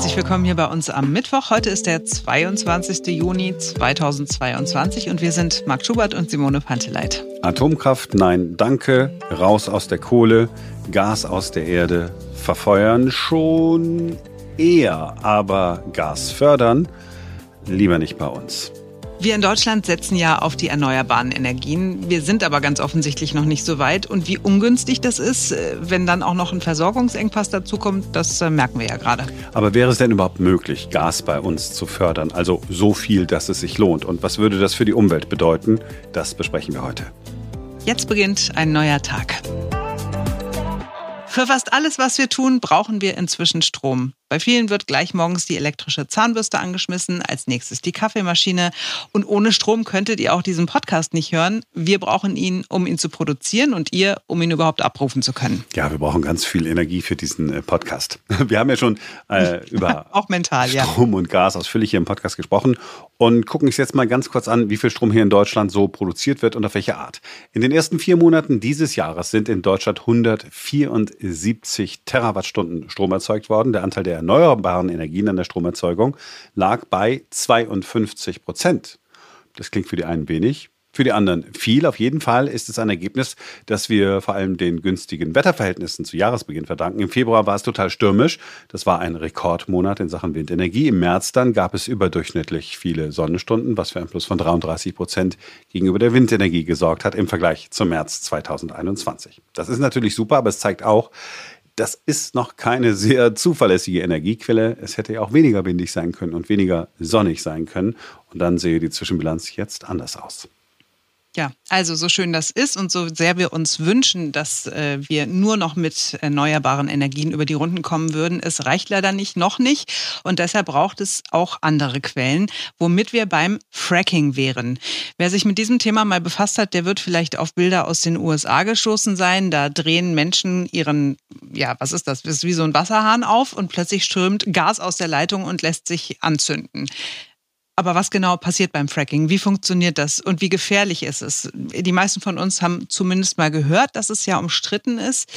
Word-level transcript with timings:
herzlich 0.00 0.16
willkommen 0.16 0.46
hier 0.46 0.56
bei 0.56 0.64
uns 0.64 0.88
am 0.88 1.12
Mittwoch. 1.12 1.50
Heute 1.50 1.68
ist 1.68 1.84
der 1.84 2.06
22. 2.06 3.06
Juni 3.08 3.54
2022 3.58 5.10
und 5.10 5.20
wir 5.20 5.30
sind 5.30 5.66
Marc 5.66 5.84
Schubert 5.84 6.14
und 6.14 6.30
Simone 6.30 6.62
Panteleit. 6.62 7.22
Atomkraft, 7.42 8.14
nein, 8.14 8.56
danke. 8.56 9.10
Raus 9.30 9.68
aus 9.68 9.88
der 9.88 9.98
Kohle, 9.98 10.48
Gas 10.90 11.26
aus 11.26 11.50
der 11.50 11.66
Erde, 11.66 12.14
verfeuern 12.32 13.10
schon 13.10 14.16
eher, 14.56 15.16
aber 15.22 15.84
Gas 15.92 16.30
fördern 16.30 16.88
lieber 17.66 17.98
nicht 17.98 18.16
bei 18.16 18.26
uns. 18.26 18.72
Wir 19.22 19.34
in 19.34 19.42
Deutschland 19.42 19.84
setzen 19.84 20.16
ja 20.16 20.38
auf 20.38 20.56
die 20.56 20.68
erneuerbaren 20.68 21.30
Energien. 21.30 22.08
Wir 22.08 22.22
sind 22.22 22.42
aber 22.42 22.62
ganz 22.62 22.80
offensichtlich 22.80 23.34
noch 23.34 23.44
nicht 23.44 23.66
so 23.66 23.78
weit. 23.78 24.06
Und 24.06 24.28
wie 24.28 24.38
ungünstig 24.38 25.02
das 25.02 25.18
ist, 25.18 25.52
äh, 25.52 25.76
wenn 25.78 26.06
dann 26.06 26.22
auch 26.22 26.32
noch 26.32 26.54
ein 26.54 26.62
Versorgungsengpass 26.62 27.50
dazukommt, 27.50 28.16
das 28.16 28.40
äh, 28.40 28.48
merken 28.48 28.78
wir 28.80 28.86
ja 28.86 28.96
gerade. 28.96 29.26
Aber 29.52 29.74
wäre 29.74 29.90
es 29.90 29.98
denn 29.98 30.10
überhaupt 30.10 30.40
möglich, 30.40 30.88
Gas 30.90 31.20
bei 31.20 31.38
uns 31.38 31.74
zu 31.74 31.84
fördern? 31.84 32.32
Also 32.32 32.62
so 32.70 32.94
viel, 32.94 33.26
dass 33.26 33.50
es 33.50 33.60
sich 33.60 33.76
lohnt. 33.76 34.06
Und 34.06 34.22
was 34.22 34.38
würde 34.38 34.58
das 34.58 34.72
für 34.72 34.86
die 34.86 34.94
Umwelt 34.94 35.28
bedeuten? 35.28 35.80
Das 36.14 36.34
besprechen 36.34 36.72
wir 36.72 36.82
heute. 36.82 37.04
Jetzt 37.84 38.08
beginnt 38.08 38.52
ein 38.54 38.72
neuer 38.72 39.02
Tag. 39.02 39.42
Für 41.26 41.46
fast 41.46 41.74
alles, 41.74 41.98
was 41.98 42.16
wir 42.16 42.30
tun, 42.30 42.60
brauchen 42.60 43.02
wir 43.02 43.18
inzwischen 43.18 43.60
Strom. 43.60 44.14
Bei 44.30 44.38
vielen 44.38 44.70
wird 44.70 44.86
gleich 44.86 45.12
morgens 45.12 45.46
die 45.46 45.56
elektrische 45.56 46.06
Zahnbürste 46.06 46.60
angeschmissen, 46.60 47.20
als 47.20 47.48
nächstes 47.48 47.80
die 47.80 47.90
Kaffeemaschine. 47.90 48.70
Und 49.10 49.24
ohne 49.24 49.50
Strom 49.50 49.82
könntet 49.82 50.20
ihr 50.20 50.32
auch 50.32 50.42
diesen 50.42 50.66
Podcast 50.66 51.14
nicht 51.14 51.32
hören. 51.32 51.64
Wir 51.74 51.98
brauchen 51.98 52.36
ihn, 52.36 52.64
um 52.68 52.86
ihn 52.86 52.96
zu 52.96 53.08
produzieren 53.08 53.74
und 53.74 53.92
ihr, 53.92 54.22
um 54.28 54.40
ihn 54.40 54.52
überhaupt 54.52 54.82
abrufen 54.82 55.22
zu 55.22 55.32
können. 55.32 55.64
Ja, 55.74 55.90
wir 55.90 55.98
brauchen 55.98 56.22
ganz 56.22 56.44
viel 56.44 56.68
Energie 56.68 57.02
für 57.02 57.16
diesen 57.16 57.52
äh, 57.52 57.60
Podcast. 57.60 58.20
Wir 58.46 58.60
haben 58.60 58.70
ja 58.70 58.76
schon 58.76 59.00
äh, 59.28 59.66
über 59.70 60.06
auch 60.12 60.28
mental, 60.28 60.68
Strom 60.68 61.10
ja. 61.10 61.18
und 61.18 61.28
Gas 61.28 61.56
ausführlich 61.56 61.90
hier 61.90 61.98
im 61.98 62.04
Podcast 62.04 62.36
gesprochen 62.36 62.76
und 63.16 63.46
gucken 63.46 63.66
uns 63.66 63.78
jetzt 63.78 63.96
mal 63.96 64.06
ganz 64.06 64.30
kurz 64.30 64.46
an, 64.46 64.70
wie 64.70 64.76
viel 64.76 64.90
Strom 64.90 65.10
hier 65.10 65.22
in 65.22 65.30
Deutschland 65.30 65.72
so 65.72 65.88
produziert 65.88 66.40
wird 66.40 66.54
und 66.54 66.64
auf 66.64 66.74
welche 66.74 66.96
Art. 66.96 67.20
In 67.52 67.62
den 67.62 67.72
ersten 67.72 67.98
vier 67.98 68.16
Monaten 68.16 68.60
dieses 68.60 68.94
Jahres 68.94 69.32
sind 69.32 69.48
in 69.48 69.62
Deutschland 69.62 70.00
174 70.00 72.02
Terawattstunden 72.04 72.88
Strom 72.90 73.10
erzeugt 73.10 73.50
worden. 73.50 73.72
Der 73.72 73.82
Anteil 73.82 74.04
der 74.04 74.19
erneuerbaren 74.20 74.88
Energien 74.88 75.28
an 75.28 75.36
der 75.36 75.44
Stromerzeugung 75.44 76.16
lag 76.54 76.84
bei 76.84 77.22
52 77.30 78.44
Prozent. 78.44 78.98
Das 79.56 79.70
klingt 79.70 79.88
für 79.88 79.96
die 79.96 80.04
einen 80.04 80.28
wenig, 80.28 80.70
für 80.92 81.04
die 81.04 81.12
anderen 81.12 81.44
viel. 81.54 81.86
Auf 81.86 81.98
jeden 81.98 82.20
Fall 82.20 82.48
ist 82.48 82.68
es 82.68 82.78
ein 82.78 82.88
Ergebnis, 82.88 83.36
das 83.66 83.88
wir 83.88 84.20
vor 84.20 84.34
allem 84.34 84.56
den 84.56 84.82
günstigen 84.82 85.34
Wetterverhältnissen 85.34 86.04
zu 86.04 86.16
Jahresbeginn 86.16 86.66
verdanken. 86.66 87.00
Im 87.00 87.08
Februar 87.08 87.46
war 87.46 87.54
es 87.54 87.62
total 87.62 87.90
stürmisch. 87.90 88.38
Das 88.68 88.86
war 88.86 88.98
ein 88.98 89.16
Rekordmonat 89.16 90.00
in 90.00 90.08
Sachen 90.08 90.34
Windenergie. 90.34 90.88
Im 90.88 90.98
März 90.98 91.32
dann 91.32 91.52
gab 91.52 91.74
es 91.74 91.88
überdurchschnittlich 91.88 92.76
viele 92.76 93.12
Sonnenstunden, 93.12 93.76
was 93.76 93.90
für 93.90 94.00
ein 94.00 94.08
Plus 94.08 94.24
von 94.24 94.38
33 94.38 94.94
Prozent 94.94 95.38
gegenüber 95.68 95.98
der 95.98 96.12
Windenergie 96.12 96.64
gesorgt 96.64 97.04
hat 97.04 97.14
im 97.14 97.28
Vergleich 97.28 97.70
zum 97.70 97.90
März 97.90 98.22
2021. 98.22 99.42
Das 99.52 99.68
ist 99.68 99.78
natürlich 99.78 100.14
super, 100.14 100.38
aber 100.38 100.48
es 100.48 100.58
zeigt 100.58 100.82
auch, 100.82 101.10
das 101.80 101.98
ist 102.04 102.34
noch 102.34 102.56
keine 102.56 102.94
sehr 102.94 103.34
zuverlässige 103.34 104.00
Energiequelle. 104.00 104.76
Es 104.82 104.98
hätte 104.98 105.14
ja 105.14 105.22
auch 105.22 105.32
weniger 105.32 105.64
windig 105.64 105.92
sein 105.92 106.12
können 106.12 106.34
und 106.34 106.50
weniger 106.50 106.88
sonnig 106.98 107.42
sein 107.42 107.64
können. 107.64 107.96
Und 108.30 108.38
dann 108.38 108.58
sehe 108.58 108.80
die 108.80 108.90
Zwischenbilanz 108.90 109.56
jetzt 109.56 109.88
anders 109.88 110.16
aus. 110.16 110.46
Ja, 111.36 111.52
also 111.68 111.94
so 111.94 112.08
schön 112.08 112.32
das 112.32 112.50
ist 112.50 112.76
und 112.76 112.90
so 112.90 113.08
sehr 113.08 113.38
wir 113.38 113.52
uns 113.52 113.78
wünschen, 113.78 114.32
dass 114.32 114.66
äh, 114.66 114.98
wir 115.08 115.28
nur 115.28 115.56
noch 115.56 115.76
mit 115.76 116.18
erneuerbaren 116.20 116.88
Energien 116.88 117.30
über 117.30 117.44
die 117.44 117.54
Runden 117.54 117.82
kommen 117.82 118.14
würden, 118.14 118.40
es 118.40 118.66
reicht 118.66 118.88
leider 118.88 119.12
nicht, 119.12 119.36
noch 119.36 119.60
nicht. 119.60 119.92
Und 120.24 120.40
deshalb 120.40 120.66
braucht 120.66 121.00
es 121.00 121.22
auch 121.30 121.58
andere 121.60 122.00
Quellen, 122.00 122.50
womit 122.80 123.12
wir 123.12 123.26
beim 123.26 123.60
Fracking 123.70 124.34
wären. 124.34 124.80
Wer 125.18 125.30
sich 125.30 125.44
mit 125.44 125.56
diesem 125.56 125.78
Thema 125.78 126.04
mal 126.04 126.20
befasst 126.20 126.58
hat, 126.58 126.74
der 126.74 126.84
wird 126.84 126.98
vielleicht 126.98 127.38
auf 127.38 127.54
Bilder 127.54 127.86
aus 127.86 128.00
den 128.00 128.16
USA 128.16 128.64
gestoßen 128.64 129.14
sein. 129.14 129.52
Da 129.52 129.68
drehen 129.68 130.16
Menschen 130.16 130.66
ihren, 130.72 131.16
ja, 131.52 131.76
was 131.78 131.92
ist 131.92 132.08
das? 132.08 132.22
Das 132.22 132.38
ist 132.38 132.44
wie 132.44 132.54
so 132.54 132.64
ein 132.64 132.74
Wasserhahn 132.74 133.22
auf 133.22 133.52
und 133.52 133.68
plötzlich 133.68 134.02
strömt 134.02 134.52
Gas 134.52 134.80
aus 134.80 134.96
der 134.96 135.06
Leitung 135.06 135.44
und 135.44 135.62
lässt 135.62 135.86
sich 135.86 136.16
anzünden. 136.22 136.88
Aber 137.80 137.94
was 137.94 138.10
genau 138.10 138.36
passiert 138.36 138.72
beim 138.72 138.88
Fracking? 138.88 139.30
Wie 139.30 139.38
funktioniert 139.38 139.96
das 139.96 140.20
und 140.20 140.42
wie 140.42 140.50
gefährlich 140.50 141.02
ist 141.02 141.22
es? 141.22 141.48
Die 141.54 141.92
meisten 141.92 142.20
von 142.20 142.36
uns 142.36 142.60
haben 142.60 142.90
zumindest 142.90 143.38
mal 143.38 143.50
gehört, 143.50 143.96
dass 143.96 144.10
es 144.10 144.26
ja 144.26 144.36
umstritten 144.36 144.98
ist. 144.98 145.30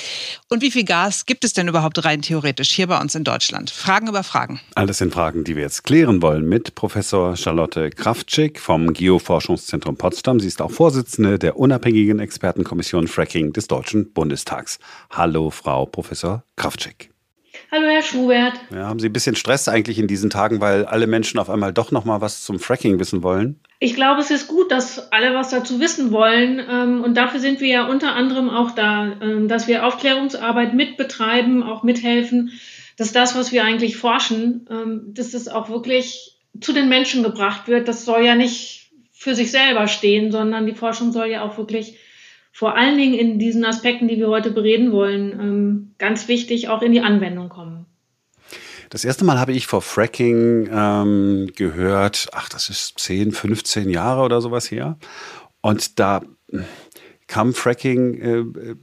Und 0.49 0.61
wie 0.61 0.69
viel 0.69 0.83
Gas 0.83 1.25
gibt 1.25 1.45
es 1.45 1.53
denn 1.53 1.69
überhaupt 1.69 2.03
rein 2.03 2.21
theoretisch 2.21 2.71
hier 2.71 2.87
bei 2.87 2.99
uns 2.99 3.15
in 3.15 3.23
Deutschland? 3.23 3.69
Fragen 3.69 4.09
über 4.09 4.23
Fragen. 4.23 4.59
Alles 4.75 4.97
sind 4.97 5.13
Fragen, 5.13 5.45
die 5.45 5.55
wir 5.55 5.63
jetzt 5.63 5.85
klären 5.85 6.21
wollen 6.21 6.43
mit 6.43 6.75
Professor 6.75 7.37
Charlotte 7.37 7.91
Kraftschick 7.91 8.59
vom 8.59 8.91
Geoforschungszentrum 8.91 9.95
Potsdam. 9.95 10.41
Sie 10.41 10.47
ist 10.47 10.61
auch 10.61 10.71
Vorsitzende 10.71 11.39
der 11.39 11.55
unabhängigen 11.55 12.19
Expertenkommission 12.19 13.07
Fracking 13.07 13.53
des 13.53 13.69
Deutschen 13.69 14.11
Bundestags. 14.11 14.79
Hallo, 15.11 15.49
Frau 15.49 15.85
Professor 15.85 16.43
Kraftschick. 16.57 17.12
Hallo, 17.75 17.87
Herr 17.87 18.03
Schubert. 18.03 18.53
Ja, 18.71 18.85
haben 18.85 18.99
Sie 18.99 19.09
ein 19.09 19.13
bisschen 19.13 19.35
Stress 19.35 19.67
eigentlich 19.67 19.97
in 19.97 20.05
diesen 20.05 20.29
Tagen, 20.29 20.61
weil 20.61 20.85
alle 20.85 21.07
Menschen 21.07 21.39
auf 21.39 21.49
einmal 21.49 21.73
doch 21.73 21.89
noch 21.89 22.05
mal 22.05 22.21
was 22.21 22.43
zum 22.43 22.59
Fracking 22.59 22.99
wissen 22.99 23.23
wollen? 23.23 23.59
Ich 23.79 23.95
glaube, 23.95 24.21
es 24.21 24.29
ist 24.29 24.47
gut, 24.47 24.71
dass 24.71 25.11
alle 25.11 25.33
was 25.33 25.49
dazu 25.49 25.79
wissen 25.79 26.11
wollen. 26.11 26.61
Ähm, 26.69 27.01
und 27.01 27.17
dafür 27.17 27.39
sind 27.39 27.61
wir 27.61 27.69
ja 27.69 27.87
unter 27.87 28.13
anderem 28.13 28.51
auch 28.51 28.75
da, 28.75 29.13
ähm, 29.19 29.47
dass 29.47 29.67
wir 29.67 29.87
Aufklärungsarbeit 29.87 30.75
mitbetreiben, 30.75 31.63
auch 31.63 31.81
mithelfen, 31.81 32.51
dass 32.95 33.11
das, 33.11 33.35
was 33.35 33.51
wir 33.51 33.63
eigentlich 33.63 33.97
forschen, 33.97 34.67
ähm, 34.69 35.01
dass 35.15 35.31
das 35.31 35.47
auch 35.47 35.67
wirklich 35.69 36.37
zu 36.61 36.73
den 36.73 36.89
Menschen 36.89 37.23
gebracht 37.23 37.67
wird. 37.67 37.87
Das 37.87 38.05
soll 38.05 38.23
ja 38.23 38.35
nicht 38.35 38.91
für 39.11 39.33
sich 39.33 39.49
selber 39.49 39.87
stehen, 39.87 40.31
sondern 40.31 40.67
die 40.67 40.75
Forschung 40.75 41.11
soll 41.11 41.25
ja 41.25 41.41
auch 41.41 41.57
wirklich 41.57 41.97
vor 42.53 42.75
allen 42.77 42.97
Dingen 42.97 43.15
in 43.15 43.39
diesen 43.39 43.65
Aspekten, 43.65 44.07
die 44.07 44.17
wir 44.17 44.27
heute 44.29 44.51
bereden 44.51 44.91
wollen, 44.91 45.31
ähm, 45.31 45.95
ganz 45.97 46.27
wichtig 46.27 46.69
auch 46.69 46.83
in 46.83 46.91
die 46.91 47.01
Anwendung 47.01 47.49
kommen. 47.49 47.87
Das 48.91 49.03
erste 49.03 49.25
Mal 49.25 49.39
habe 49.39 49.53
ich 49.53 49.65
vor 49.65 49.81
Fracking 49.81 50.69
ähm, 50.71 51.49
gehört, 51.55 52.27
ach, 52.31 52.47
das 52.49 52.69
ist 52.69 52.99
10, 52.99 53.31
15 53.31 53.89
Jahre 53.89 54.21
oder 54.21 54.39
sowas 54.39 54.69
her. 54.69 54.97
Und 55.61 55.99
da 55.99 56.21
kam 57.25 57.55
Fracking 57.55 58.21
äh, 58.21 58.75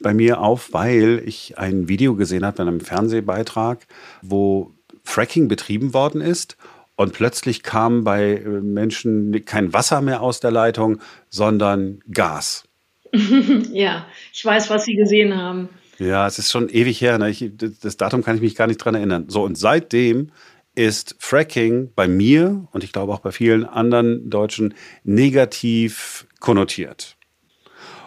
bei 0.00 0.14
mir 0.14 0.40
auf, 0.40 0.72
weil 0.72 1.22
ich 1.26 1.58
ein 1.58 1.88
Video 1.88 2.14
gesehen 2.14 2.46
habe 2.46 2.62
in 2.62 2.68
einem 2.68 2.80
Fernsehbeitrag, 2.80 3.86
wo 4.22 4.72
Fracking 5.04 5.46
betrieben 5.46 5.92
worden 5.92 6.22
ist. 6.22 6.56
Und 6.96 7.12
plötzlich 7.12 7.62
kam 7.62 8.02
bei 8.02 8.36
äh, 8.36 8.48
Menschen 8.48 9.44
kein 9.44 9.74
Wasser 9.74 10.00
mehr 10.00 10.22
aus 10.22 10.40
der 10.40 10.52
Leitung, 10.52 11.00
sondern 11.28 12.00
Gas. 12.10 12.64
ja, 13.72 14.06
ich 14.32 14.44
weiß, 14.44 14.70
was 14.70 14.84
Sie 14.84 14.94
gesehen 14.94 15.36
haben. 15.36 15.68
Ja, 15.98 16.26
es 16.26 16.38
ist 16.38 16.50
schon 16.50 16.68
ewig 16.68 17.00
her. 17.00 17.18
Ne? 17.18 17.30
Ich, 17.30 17.50
das 17.82 17.96
Datum 17.96 18.22
kann 18.22 18.36
ich 18.36 18.42
mich 18.42 18.54
gar 18.54 18.66
nicht 18.66 18.78
dran 18.78 18.94
erinnern. 18.94 19.26
So, 19.28 19.44
und 19.44 19.58
seitdem 19.58 20.30
ist 20.74 21.16
Fracking 21.18 21.92
bei 21.94 22.08
mir 22.08 22.66
und 22.72 22.84
ich 22.84 22.92
glaube 22.92 23.12
auch 23.12 23.20
bei 23.20 23.32
vielen 23.32 23.64
anderen 23.64 24.30
Deutschen 24.30 24.74
negativ 25.04 26.26
konnotiert. 26.38 27.16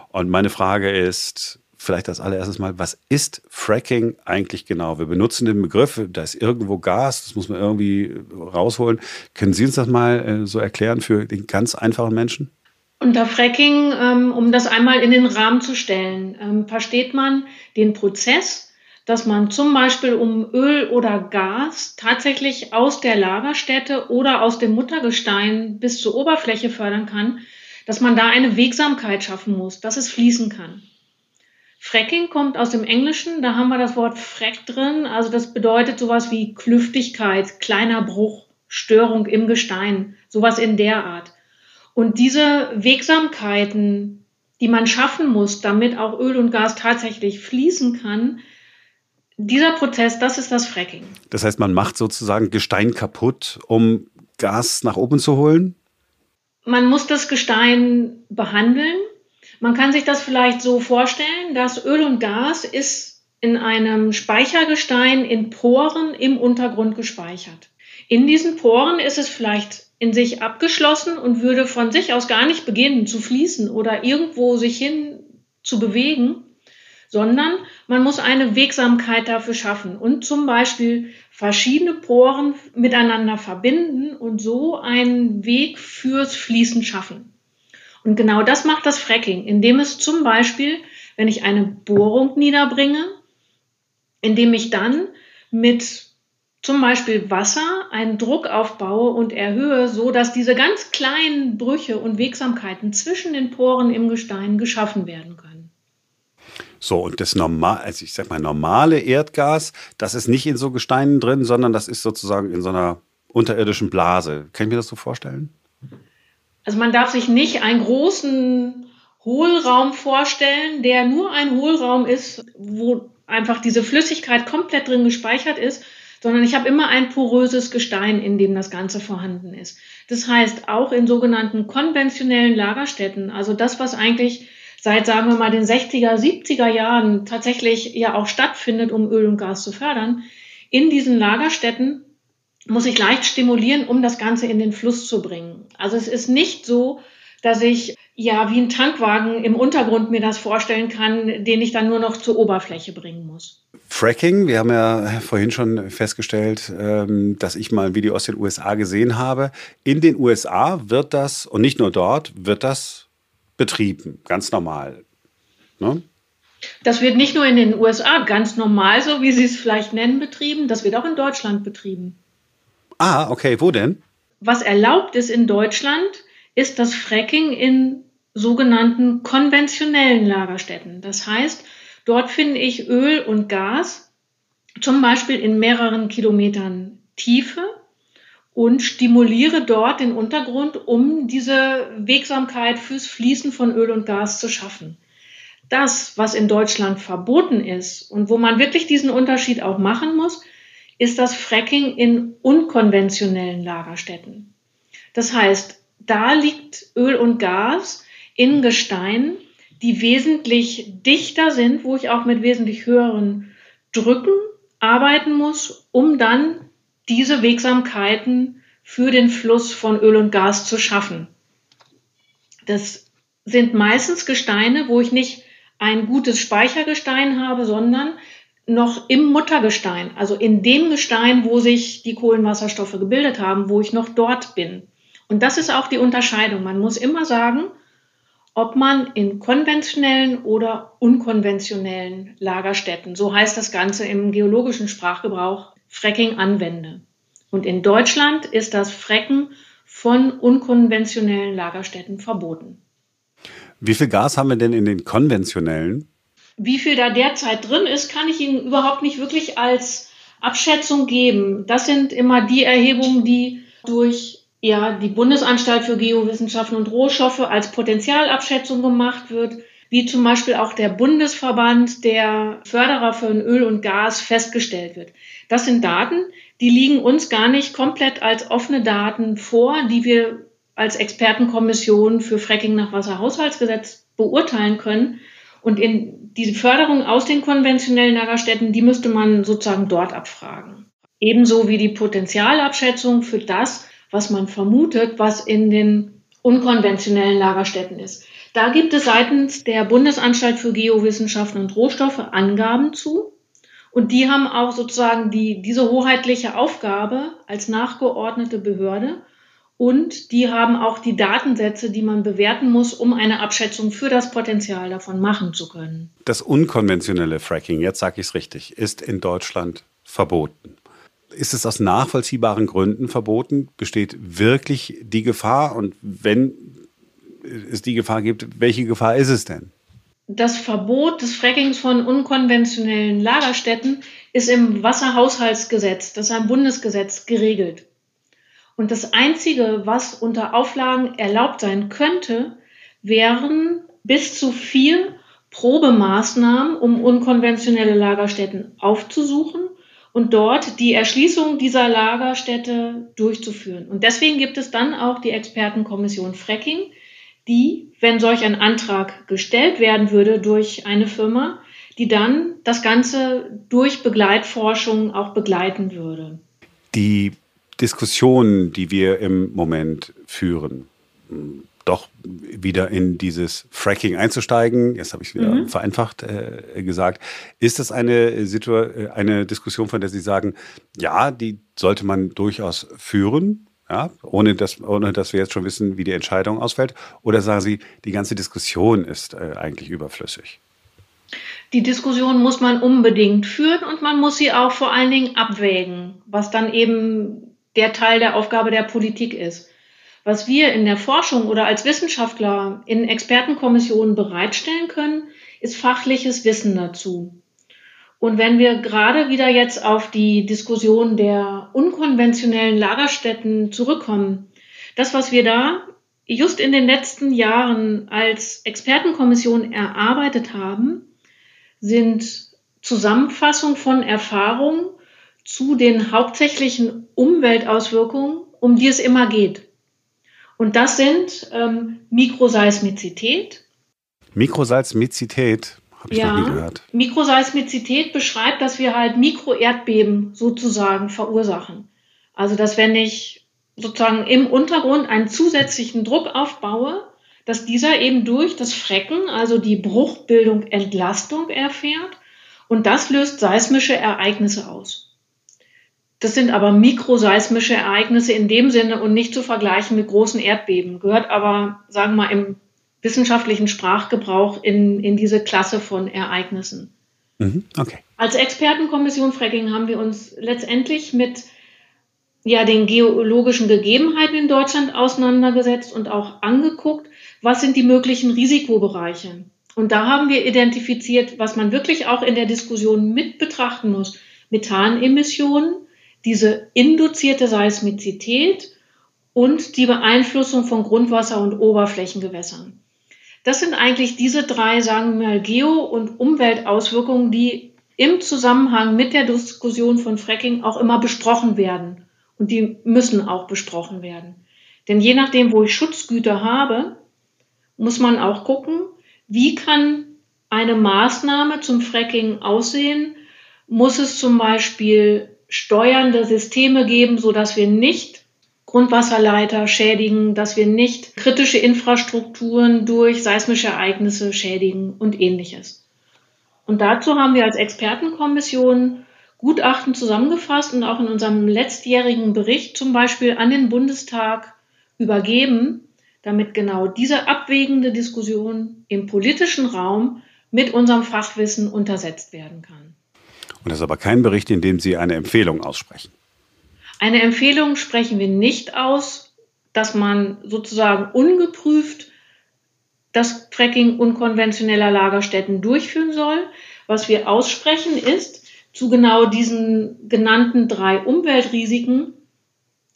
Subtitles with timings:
[0.10, 4.98] Und meine Frage ist, vielleicht als allererstes mal, was ist Fracking eigentlich genau?
[5.00, 9.00] Wir benutzen den Begriff, da ist irgendwo Gas, das muss man irgendwie rausholen.
[9.34, 12.52] Können Sie uns das mal äh, so erklären für den ganz einfachen Menschen?
[13.04, 17.92] Unter Fracking, ähm, um das einmal in den Rahmen zu stellen, ähm, versteht man den
[17.92, 18.74] Prozess,
[19.06, 24.72] dass man zum Beispiel um Öl oder Gas tatsächlich aus der Lagerstätte oder aus dem
[24.72, 27.40] Muttergestein bis zur Oberfläche fördern kann,
[27.86, 30.82] dass man da eine Wegsamkeit schaffen muss, dass es fließen kann.
[31.82, 36.00] Fracking kommt aus dem Englischen, da haben wir das Wort Frack drin, also das bedeutet
[36.00, 41.33] sowas wie Klüftigkeit, kleiner Bruch, Störung im Gestein, sowas in der Art.
[41.94, 44.26] Und diese Wegsamkeiten,
[44.60, 48.40] die man schaffen muss, damit auch Öl und Gas tatsächlich fließen kann,
[49.38, 51.04] dieser Prozess, das ist das Fracking.
[51.30, 54.08] Das heißt, man macht sozusagen Gestein kaputt, um
[54.38, 55.76] Gas nach oben zu holen?
[56.66, 58.98] Man muss das Gestein behandeln.
[59.60, 65.26] Man kann sich das vielleicht so vorstellen, dass Öl und Gas ist in einem Speichergestein
[65.26, 67.70] in Poren im Untergrund gespeichert.
[68.08, 72.46] In diesen Poren ist es vielleicht in sich abgeschlossen und würde von sich aus gar
[72.46, 75.20] nicht beginnen zu fließen oder irgendwo sich hin
[75.64, 76.44] zu bewegen,
[77.08, 77.54] sondern
[77.88, 84.78] man muss eine Wegsamkeit dafür schaffen und zum Beispiel verschiedene Poren miteinander verbinden und so
[84.78, 87.34] einen Weg fürs Fließen schaffen.
[88.04, 90.78] Und genau das macht das Fracking, indem es zum Beispiel,
[91.16, 93.06] wenn ich eine Bohrung niederbringe,
[94.22, 95.08] indem ich dann
[95.52, 96.13] mit
[96.64, 102.18] zum Beispiel Wasser einen Druck aufbaue und erhöhe, so dass diese ganz kleinen Brüche und
[102.18, 105.70] Wegsamkeiten zwischen den Poren im Gestein geschaffen werden können.
[106.80, 110.72] So, und das normal, also ich sag mal, normale Erdgas, das ist nicht in so
[110.72, 114.48] Gesteinen drin, sondern das ist sozusagen in so einer unterirdischen Blase.
[114.54, 115.50] Kann ich mir das so vorstellen?
[116.66, 118.86] Also man darf sich nicht einen großen
[119.26, 125.84] Hohlraum vorstellen, der nur ein Hohlraum ist, wo einfach diese Flüssigkeit komplett drin gespeichert ist,
[126.24, 129.78] sondern ich habe immer ein poröses Gestein, in dem das Ganze vorhanden ist.
[130.08, 134.48] Das heißt, auch in sogenannten konventionellen Lagerstätten, also das, was eigentlich
[134.80, 139.36] seit, sagen wir mal, den 60er, 70er Jahren tatsächlich ja auch stattfindet, um Öl und
[139.36, 140.24] Gas zu fördern,
[140.70, 142.06] in diesen Lagerstätten
[142.68, 145.66] muss ich leicht stimulieren, um das Ganze in den Fluss zu bringen.
[145.78, 147.02] Also es ist nicht so,
[147.42, 151.90] dass ich ja wie ein Tankwagen im Untergrund mir das vorstellen kann, den ich dann
[151.90, 153.66] nur noch zur Oberfläche bringen muss.
[153.88, 158.38] Fracking, wir haben ja vorhin schon festgestellt, ähm, dass ich mal ein Video aus den
[158.38, 159.52] USA gesehen habe.
[159.84, 163.08] In den USA wird das, und nicht nur dort, wird das
[163.58, 165.04] betrieben, ganz normal.
[165.80, 166.02] Ne?
[166.84, 170.20] Das wird nicht nur in den USA ganz normal, so wie Sie es vielleicht nennen,
[170.20, 172.18] betrieben, das wird auch in Deutschland betrieben.
[173.00, 174.02] Ah, okay, wo denn?
[174.40, 176.24] Was erlaubt ist in Deutschland,
[176.56, 178.04] ist das Fracking in
[178.34, 181.02] sogenannten konventionellen Lagerstätten.
[181.02, 181.64] Das heißt,
[182.06, 184.12] Dort finde ich Öl und Gas,
[184.82, 187.64] zum Beispiel in mehreren Kilometern Tiefe
[188.54, 194.50] und stimuliere dort den Untergrund, um diese Wegsamkeit fürs Fließen von Öl und Gas zu
[194.50, 194.98] schaffen.
[195.70, 200.42] Das, was in Deutschland verboten ist und wo man wirklich diesen Unterschied auch machen muss,
[200.98, 204.54] ist das Fracking in unkonventionellen Lagerstätten.
[205.14, 208.06] Das heißt, da liegt Öl und Gas
[208.36, 209.34] in Gestein,
[209.82, 213.54] die wesentlich dichter sind, wo ich auch mit wesentlich höheren
[213.92, 214.34] Drücken
[214.80, 216.70] arbeiten muss, um dann
[217.10, 221.28] diese Wegsamkeiten für den Fluss von Öl und Gas zu schaffen.
[222.66, 223.12] Das
[223.46, 225.44] sind meistens Gesteine, wo ich nicht
[225.80, 228.14] ein gutes Speichergestein habe, sondern
[228.66, 233.92] noch im Muttergestein, also in dem Gestein, wo sich die Kohlenwasserstoffe gebildet haben, wo ich
[233.92, 234.84] noch dort bin.
[235.34, 236.62] Und das ist auch die Unterscheidung.
[236.62, 237.72] Man muss immer sagen,
[238.54, 246.38] ob man in konventionellen oder unkonventionellen Lagerstätten, so heißt das Ganze im geologischen Sprachgebrauch, Fracking
[246.38, 247.02] anwende.
[247.50, 249.50] Und in Deutschland ist das Fracken
[249.86, 252.84] von unkonventionellen Lagerstätten verboten.
[253.80, 256.10] Wie viel Gas haben wir denn in den konventionellen?
[256.58, 261.66] Wie viel da derzeit drin ist, kann ich Ihnen überhaupt nicht wirklich als Abschätzung geben.
[261.66, 267.72] Das sind immer die Erhebungen, die durch ja die Bundesanstalt für Geowissenschaften und Rohstoffe als
[267.72, 269.58] Potenzialabschätzung gemacht wird,
[269.90, 275.12] wie zum Beispiel auch der Bundesverband der Förderer für Öl und Gas festgestellt wird.
[275.50, 276.24] Das sind Daten,
[276.62, 282.40] die liegen uns gar nicht komplett als offene Daten vor, die wir als Expertenkommission für
[282.40, 285.20] Fracking nach Wasserhaushaltsgesetz beurteilen können.
[285.62, 290.86] Und in diese Förderung aus den konventionellen Lagerstätten, die müsste man sozusagen dort abfragen.
[291.20, 298.26] Ebenso wie die Potenzialabschätzung für das, was man vermutet, was in den unkonventionellen Lagerstätten ist.
[298.54, 303.34] Da gibt es seitens der Bundesanstalt für Geowissenschaften und Rohstoffe Angaben zu.
[303.92, 309.22] Und die haben auch sozusagen die, diese hoheitliche Aufgabe als nachgeordnete Behörde.
[309.78, 314.32] Und die haben auch die Datensätze, die man bewerten muss, um eine Abschätzung für das
[314.32, 316.12] Potenzial davon machen zu können.
[316.26, 320.76] Das unkonventionelle Fracking, jetzt sage ich es richtig, ist in Deutschland verboten.
[321.36, 323.70] Ist es aus nachvollziehbaren Gründen verboten?
[323.78, 325.76] Besteht wirklich die Gefahr?
[325.76, 326.54] Und wenn
[327.72, 329.72] es die Gefahr gibt, welche Gefahr ist es denn?
[330.28, 337.86] Das Verbot des Frackings von unkonventionellen Lagerstätten ist im Wasserhaushaltsgesetz, das ist ein Bundesgesetz, geregelt.
[338.76, 342.58] Und das Einzige, was unter Auflagen erlaubt sein könnte,
[343.02, 345.16] wären bis zu vier
[345.52, 349.70] Probemaßnahmen, um unkonventionelle Lagerstätten aufzusuchen
[350.14, 353.90] und dort die Erschließung dieser Lagerstätte durchzuführen.
[353.90, 356.92] Und deswegen gibt es dann auch die Expertenkommission Fracking,
[357.48, 361.60] die, wenn solch ein Antrag gestellt werden würde durch eine Firma,
[361.98, 366.40] die dann das Ganze durch Begleitforschung auch begleiten würde.
[366.96, 367.32] Die
[367.82, 370.88] Diskussion, die wir im Moment führen,
[371.86, 375.68] doch wieder in dieses Fracking einzusteigen, jetzt habe ich es wieder mhm.
[375.68, 377.22] vereinfacht äh, gesagt,
[377.60, 378.76] ist das eine, Situ
[379.14, 380.54] eine Diskussion, von der Sie sagen,
[380.98, 385.98] ja, die sollte man durchaus führen, ja, ohne, dass, ohne dass wir jetzt schon wissen,
[385.98, 386.94] wie die Entscheidung ausfällt?
[387.22, 390.60] Oder sagen Sie, die ganze Diskussion ist äh, eigentlich überflüssig?
[391.74, 396.22] Die Diskussion muss man unbedingt führen und man muss sie auch vor allen Dingen abwägen,
[396.28, 399.70] was dann eben der Teil der Aufgabe der Politik ist.
[400.24, 405.24] Was wir in der Forschung oder als Wissenschaftler in Expertenkommissionen bereitstellen können,
[405.60, 407.42] ist fachliches Wissen dazu.
[408.20, 414.50] Und wenn wir gerade wieder jetzt auf die Diskussion der unkonventionellen Lagerstätten zurückkommen,
[414.96, 415.84] das, was wir da
[416.26, 421.18] just in den letzten Jahren als Expertenkommission erarbeitet haben,
[421.82, 422.24] sind
[422.82, 424.86] Zusammenfassung von Erfahrungen
[425.44, 429.68] zu den hauptsächlichen Umweltauswirkungen, um die es immer geht.
[430.64, 433.66] Und das sind ähm, Mikroseismizität.
[434.34, 436.84] Mikroseismizität habe ich ja, noch nie gehört.
[436.94, 441.90] Mikroseismizität beschreibt, dass wir halt Mikroerdbeben sozusagen verursachen.
[442.34, 447.04] Also dass wenn ich sozusagen im Untergrund einen zusätzlichen Druck aufbaue,
[447.44, 452.18] dass dieser eben durch das Frecken, also die Bruchbildung, Entlastung erfährt
[452.70, 455.13] und das löst seismische Ereignisse aus.
[456.24, 461.02] Das sind aber mikroseismische Ereignisse in dem Sinne und nicht zu vergleichen mit großen Erdbeben.
[461.02, 462.56] Gehört aber, sagen wir mal, im
[463.02, 466.94] wissenschaftlichen Sprachgebrauch in, in diese Klasse von Ereignissen.
[467.40, 467.98] Mhm, okay.
[468.16, 471.44] Als Expertenkommission Fracking haben wir uns letztendlich mit
[472.46, 477.10] ja, den geologischen Gegebenheiten in Deutschland auseinandergesetzt und auch angeguckt,
[477.42, 479.44] was sind die möglichen Risikobereiche.
[479.76, 484.18] Und da haben wir identifiziert, was man wirklich auch in der Diskussion mit betrachten muss.
[484.52, 485.83] Methanemissionen,
[486.26, 488.72] diese induzierte Seismizität
[489.34, 492.80] und die Beeinflussung von Grundwasser und Oberflächengewässern.
[493.44, 499.14] Das sind eigentlich diese drei, sagen wir mal, Geo- und Umweltauswirkungen, die im Zusammenhang mit
[499.14, 502.06] der Diskussion von Fracking auch immer besprochen werden.
[502.40, 504.36] Und die müssen auch besprochen werden.
[504.88, 506.98] Denn je nachdem, wo ich Schutzgüter habe,
[507.78, 508.82] muss man auch gucken,
[509.28, 510.06] wie kann
[510.50, 513.16] eine Maßnahme zum Fracking aussehen?
[513.68, 518.24] Muss es zum Beispiel steuernde Systeme geben, so dass wir nicht
[518.66, 525.88] Grundwasserleiter schädigen, dass wir nicht kritische Infrastrukturen durch seismische Ereignisse schädigen und ähnliches.
[526.66, 529.06] Und dazu haben wir als Expertenkommission
[529.38, 534.56] Gutachten zusammengefasst und auch in unserem letztjährigen Bericht zum Beispiel an den Bundestag
[534.98, 535.90] übergeben,
[536.22, 542.96] damit genau diese abwägende Diskussion im politischen Raum mit unserem Fachwissen untersetzt werden kann.
[543.64, 546.12] Und das ist aber kein Bericht, in dem Sie eine Empfehlung aussprechen.
[547.00, 549.34] Eine Empfehlung sprechen wir nicht aus,
[549.74, 552.08] dass man sozusagen ungeprüft
[553.12, 556.40] das Fracking unkonventioneller Lagerstätten durchführen soll.
[556.88, 562.14] Was wir aussprechen ist, zu genau diesen genannten drei Umweltrisiken